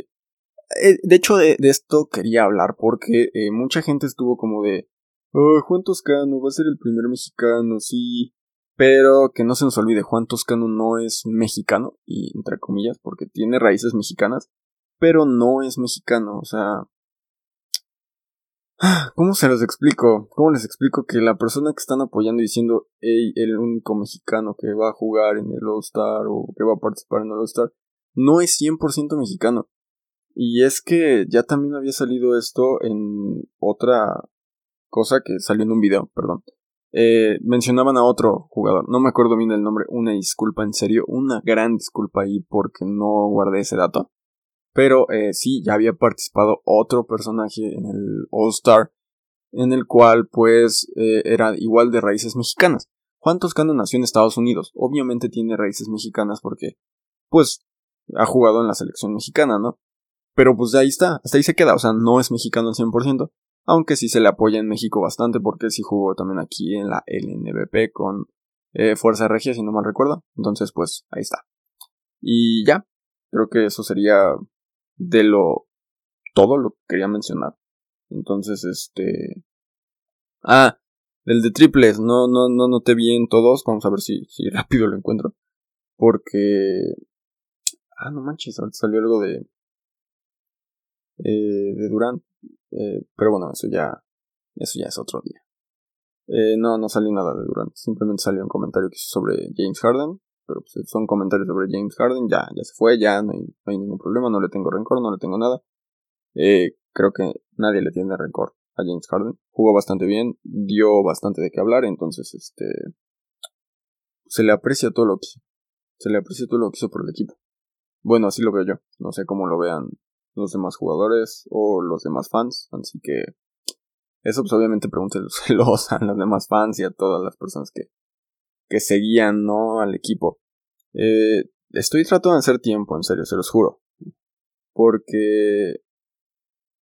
eh, 0.81 0.97
de 1.01 1.15
hecho, 1.15 1.37
de, 1.37 1.55
esto 1.61 2.09
quería 2.11 2.43
hablar 2.43 2.75
porque 2.77 3.29
eh, 3.33 3.51
mucha 3.51 3.81
gente 3.81 4.05
estuvo 4.05 4.35
como 4.35 4.63
de, 4.63 4.89
oh, 5.31 5.61
Juan 5.65 5.83
Toscano 5.83 6.41
va 6.41 6.49
a 6.49 6.51
ser 6.51 6.65
el 6.65 6.77
primer 6.77 7.07
mexicano, 7.07 7.79
sí, 7.79 8.33
pero 8.75 9.31
que 9.33 9.45
no 9.45 9.55
se 9.55 9.63
nos 9.63 9.77
olvide, 9.77 10.01
Juan 10.01 10.27
Toscano 10.27 10.67
no 10.67 10.99
es 10.99 11.21
mexicano, 11.25 11.97
y 12.05 12.35
entre 12.35 12.59
comillas, 12.59 12.99
porque 13.01 13.27
tiene 13.27 13.59
raíces 13.59 13.93
mexicanas, 13.93 14.49
pero 14.99 15.25
no 15.25 15.61
es 15.63 15.77
mexicano, 15.77 16.37
o 16.37 16.43
sea... 16.43 16.83
¿Cómo 19.15 19.33
se 19.33 19.49
los 19.49 19.61
explico? 19.61 20.27
¿Cómo 20.29 20.51
les 20.51 20.63
explico 20.63 21.05
que 21.05 21.17
la 21.17 21.37
persona 21.37 21.71
que 21.71 21.81
están 21.81 22.01
apoyando 22.01 22.41
y 22.41 22.45
diciendo, 22.45 22.87
hey, 23.01 23.33
el 23.35 23.57
único 23.57 23.95
mexicano 23.95 24.55
que 24.57 24.73
va 24.73 24.89
a 24.89 24.93
jugar 24.93 25.37
en 25.37 25.51
el 25.51 25.67
All-Star 25.67 26.27
o 26.29 26.53
que 26.55 26.63
va 26.63 26.73
a 26.73 26.79
participar 26.79 27.21
en 27.21 27.27
el 27.27 27.39
All-Star, 27.39 27.73
no 28.15 28.39
es 28.39 28.57
100% 28.61 29.17
mexicano? 29.17 29.67
Y 30.33 30.63
es 30.63 30.81
que 30.81 31.25
ya 31.29 31.43
también 31.43 31.75
había 31.75 31.91
salido 31.91 32.37
esto 32.37 32.81
en 32.81 33.43
otra 33.59 34.23
cosa 34.89 35.21
que 35.23 35.39
salió 35.39 35.63
en 35.63 35.71
un 35.71 35.81
video, 35.81 36.09
perdón. 36.15 36.43
Eh, 36.91 37.37
mencionaban 37.43 37.97
a 37.97 38.03
otro 38.03 38.47
jugador, 38.49 38.89
no 38.89 38.99
me 38.99 39.09
acuerdo 39.09 39.37
bien 39.37 39.51
el 39.51 39.61
nombre, 39.61 39.85
una 39.89 40.11
disculpa 40.13 40.63
en 40.63 40.73
serio, 40.73 41.03
una 41.07 41.39
gran 41.43 41.75
disculpa 41.75 42.23
ahí 42.23 42.39
porque 42.47 42.85
no 42.85 43.27
guardé 43.27 43.59
ese 43.59 43.75
dato. 43.75 44.09
Pero 44.79 45.11
eh, 45.11 45.33
sí, 45.33 45.61
ya 45.61 45.73
había 45.73 45.91
participado 45.91 46.61
otro 46.63 47.05
personaje 47.05 47.75
en 47.75 47.85
el 47.85 48.27
All 48.31 48.51
Star, 48.51 48.93
en 49.51 49.73
el 49.73 49.85
cual 49.85 50.29
pues 50.31 50.89
eh, 50.95 51.21
era 51.25 51.53
igual 51.57 51.91
de 51.91 51.99
raíces 51.99 52.37
mexicanas. 52.37 52.87
Juan 53.17 53.39
Toscano 53.39 53.73
nació 53.73 53.97
en 53.97 54.05
Estados 54.05 54.37
Unidos, 54.37 54.71
obviamente 54.75 55.27
tiene 55.27 55.57
raíces 55.57 55.89
mexicanas 55.89 56.39
porque 56.39 56.77
pues 57.27 57.59
ha 58.15 58.25
jugado 58.25 58.61
en 58.61 58.67
la 58.67 58.73
selección 58.73 59.13
mexicana, 59.13 59.59
¿no? 59.59 59.79
Pero 60.33 60.55
pues 60.55 60.73
ahí 60.75 60.87
está, 60.87 61.19
hasta 61.25 61.35
ahí 61.35 61.43
se 61.43 61.55
queda, 61.55 61.75
o 61.75 61.79
sea, 61.79 61.91
no 61.91 62.21
es 62.21 62.31
mexicano 62.31 62.69
al 62.69 62.73
100%, 62.73 63.29
aunque 63.65 63.97
sí 63.97 64.07
se 64.07 64.21
le 64.21 64.29
apoya 64.29 64.59
en 64.59 64.69
México 64.69 65.01
bastante 65.01 65.41
porque 65.41 65.71
sí 65.71 65.81
jugó 65.81 66.15
también 66.15 66.39
aquí 66.39 66.77
en 66.77 66.87
la 66.87 67.03
LNBP 67.05 67.91
con 67.91 68.27
eh, 68.71 68.95
Fuerza 68.95 69.27
Regia, 69.27 69.53
si 69.53 69.61
no 69.61 69.73
mal 69.73 69.83
recuerdo. 69.83 70.23
Entonces, 70.37 70.71
pues 70.73 71.05
ahí 71.11 71.19
está. 71.19 71.39
Y 72.21 72.65
ya, 72.65 72.87
creo 73.29 73.49
que 73.49 73.65
eso 73.65 73.83
sería 73.83 74.35
de 74.99 75.23
lo 75.23 75.67
todo 76.35 76.57
lo 76.57 76.71
que 76.71 76.77
quería 76.89 77.07
mencionar. 77.07 77.57
Entonces, 78.09 78.63
este... 78.63 79.43
Ah, 80.43 80.79
el 81.25 81.41
de 81.41 81.51
triples, 81.51 81.99
no, 81.99 82.27
no, 82.27 82.49
no 82.49 82.67
noté 82.67 82.95
bien 82.95 83.27
todos, 83.27 83.63
vamos 83.65 83.85
a 83.85 83.89
ver 83.89 83.99
si, 83.99 84.25
si 84.25 84.49
rápido 84.51 84.87
lo 84.87 84.97
encuentro. 84.97 85.35
Porque... 85.97 86.93
Ah, 87.97 88.11
no 88.11 88.21
manches, 88.21 88.59
salió 88.71 88.99
algo 88.99 89.21
de... 89.21 89.47
Eh, 91.17 91.73
de 91.75 91.89
Durant. 91.89 92.23
Eh, 92.71 93.01
pero 93.15 93.31
bueno, 93.31 93.51
eso 93.51 93.67
ya, 93.69 94.01
eso 94.55 94.79
ya 94.79 94.87
es 94.87 94.97
otro 94.97 95.21
día. 95.23 95.41
Eh, 96.27 96.55
no, 96.57 96.77
no 96.77 96.87
salió 96.87 97.11
nada 97.11 97.33
de 97.33 97.45
Durant. 97.45 97.73
Simplemente 97.73 98.23
salió 98.23 98.43
un 98.43 98.49
comentario 98.49 98.89
que 98.89 98.95
hizo 98.95 99.19
sobre 99.19 99.49
James 99.55 99.79
Harden. 99.79 100.21
Pero 100.49 100.61
pues, 100.61 100.89
son 100.89 101.05
comentarios 101.05 101.47
sobre 101.47 101.67
James 101.69 101.95
Harden. 101.95 102.27
Ya, 102.27 102.49
ya 102.55 102.63
se 102.63 102.73
fue, 102.75 102.97
ya 102.99 103.21
no 103.21 103.33
hay, 103.33 103.41
no 103.41 103.71
hay 103.71 103.77
ningún 103.77 103.99
problema. 103.99 104.31
No 104.31 104.41
le 104.41 104.49
tengo 104.49 104.71
rencor, 104.71 104.99
no 104.99 105.11
le 105.11 105.19
tengo 105.19 105.37
nada. 105.37 105.61
Eh, 106.33 106.71
creo 106.91 107.11
que 107.11 107.33
nadie 107.55 107.83
le 107.83 107.91
tiene 107.91 108.17
rencor 108.17 108.55
a 108.75 108.83
James 108.83 109.07
Harden. 109.07 109.37
Jugó 109.51 109.75
bastante 109.75 110.07
bien, 110.07 110.39
dio 110.41 111.03
bastante 111.03 111.43
de 111.43 111.51
qué 111.51 111.59
hablar. 111.59 111.85
Entonces, 111.85 112.33
este. 112.33 112.65
Se 114.25 114.41
le 114.41 114.51
aprecia 114.51 114.89
todo 114.89 115.05
lo 115.05 115.17
que 115.17 115.27
hizo. 115.27 115.39
Se 115.99 116.09
le 116.09 116.17
aprecia 116.17 116.47
todo 116.47 116.59
lo 116.59 116.71
que 116.71 116.77
hizo 116.77 116.89
por 116.89 117.03
el 117.03 117.11
equipo. 117.11 117.35
Bueno, 118.01 118.27
así 118.27 118.41
lo 118.41 118.51
veo 118.51 118.65
yo. 118.65 118.73
No 118.97 119.11
sé 119.11 119.25
cómo 119.25 119.45
lo 119.45 119.59
vean 119.59 119.87
los 120.33 120.51
demás 120.51 120.77
jugadores 120.77 121.47
o 121.51 121.83
los 121.83 122.01
demás 122.01 122.27
fans. 122.29 122.69
Así 122.71 122.99
que 123.01 123.35
eso 124.23 124.41
pues 124.41 124.53
obviamente 124.53 124.89
pregúntelos 124.89 125.41
a 125.91 126.03
los 126.03 126.17
demás 126.17 126.47
fans 126.47 126.79
y 126.79 126.83
a 126.83 126.91
todas 126.91 127.21
las 127.23 127.37
personas 127.37 127.71
que, 127.71 127.89
que 128.69 128.79
seguían 128.79 129.43
¿no? 129.43 129.81
al 129.81 129.95
equipo. 129.95 130.39
Eh, 130.93 131.45
estoy 131.71 132.03
tratando 132.03 132.33
de 132.33 132.39
hacer 132.39 132.59
tiempo, 132.59 132.95
en 132.95 133.03
serio, 133.03 133.25
se 133.25 133.35
los 133.35 133.49
juro. 133.49 133.81
Porque 134.73 135.81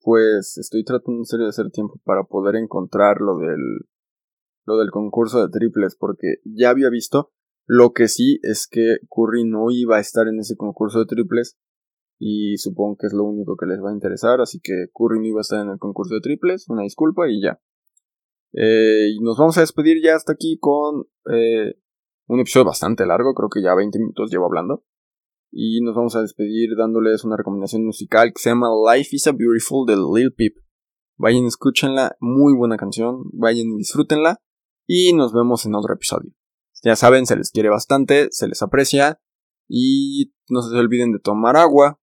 pues 0.01 0.57
estoy 0.59 0.85
tratando 0.85 1.19
en 1.19 1.25
serio 1.25 1.47
de 1.47 1.51
hacer 1.51 1.71
tiempo 1.71 2.01
para 2.05 2.25
poder 2.25 2.55
encontrar 2.57 3.21
lo 3.21 3.39
del 3.39 3.59
lo 4.67 4.79
del 4.79 4.91
concurso 4.91 5.41
de 5.41 5.49
triples, 5.49 5.97
porque 5.97 6.37
ya 6.45 6.71
había 6.71 6.91
visto. 6.91 7.33
Lo 7.67 7.93
que 7.93 8.09
sí 8.09 8.39
es 8.43 8.69
que 8.71 8.99
Curry 9.09 9.45
no 9.45 9.71
iba 9.71 9.97
a 9.97 10.01
estar 10.01 10.29
en 10.29 10.39
ese 10.39 10.57
concurso 10.57 11.01
de 11.01 11.07
triples. 11.07 11.57
Y 12.19 12.57
supongo 12.59 12.97
que 12.97 13.07
es 13.07 13.13
lo 13.13 13.25
único 13.25 13.57
que 13.57 13.67
les 13.67 13.81
va 13.83 13.91
a 13.91 13.95
interesar. 13.95 14.41
Así 14.41 14.61
que 14.61 14.87
Curry 14.93 15.19
no 15.19 15.27
iba 15.27 15.41
a 15.41 15.43
estar 15.43 15.65
en 15.65 15.71
el 15.71 15.79
concurso 15.79 16.15
de 16.15 16.21
triples. 16.21 16.69
Una 16.69 16.83
disculpa 16.83 17.29
y 17.29 17.43
ya. 17.43 17.61
Eh, 18.59 19.11
y 19.15 19.21
nos 19.21 19.37
vamos 19.37 19.59
a 19.59 19.61
despedir 19.61 20.03
ya 20.03 20.17
hasta 20.17 20.33
aquí 20.33 20.59
con 20.59 21.05
eh, 21.31 21.75
un 22.27 22.41
episodio 22.41 22.65
bastante 22.65 23.05
largo. 23.07 23.35
Creo 23.35 23.51
que 23.51 23.63
ya 23.63 23.75
20 23.75 23.99
minutos 23.99 24.31
llevo 24.31 24.47
hablando. 24.47 24.85
Y 25.53 25.81
nos 25.83 25.95
vamos 25.95 26.17
a 26.17 26.23
despedir 26.23 26.71
dándoles 26.77 27.25
una 27.25 27.37
recomendación 27.37 27.85
musical 27.85 28.33
que 28.33 28.43
se 28.43 28.51
llama 28.51 28.69
Life 28.93 29.15
is 29.15 29.27
a 29.27 29.33
Beautiful 29.33 29.87
de 29.87 29.97
Lil 29.97 30.33
Peep. 30.35 30.55
Vayan, 31.19 31.47
escúchenla, 31.47 32.17
muy 32.21 32.55
buena 32.55 32.77
canción, 32.77 33.23
vayan 33.33 33.69
y 33.69 33.79
disfrútenla. 33.79 34.41
Y 34.87 35.13
nos 35.13 35.33
vemos 35.33 35.65
en 35.67 35.75
otro 35.75 35.95
episodio. 35.95 36.33
Ya 36.83 36.97
saben, 36.97 37.27
se 37.27 37.37
les 37.37 37.51
quiere 37.51 37.69
bastante, 37.69 38.29
se 38.31 38.49
les 38.49 38.63
aprecia. 38.63 39.21
Y 39.69 40.33
no 40.49 40.63
se 40.63 40.77
olviden 40.77 41.13
de 41.13 41.19
tomar 41.19 41.57
agua, 41.57 42.01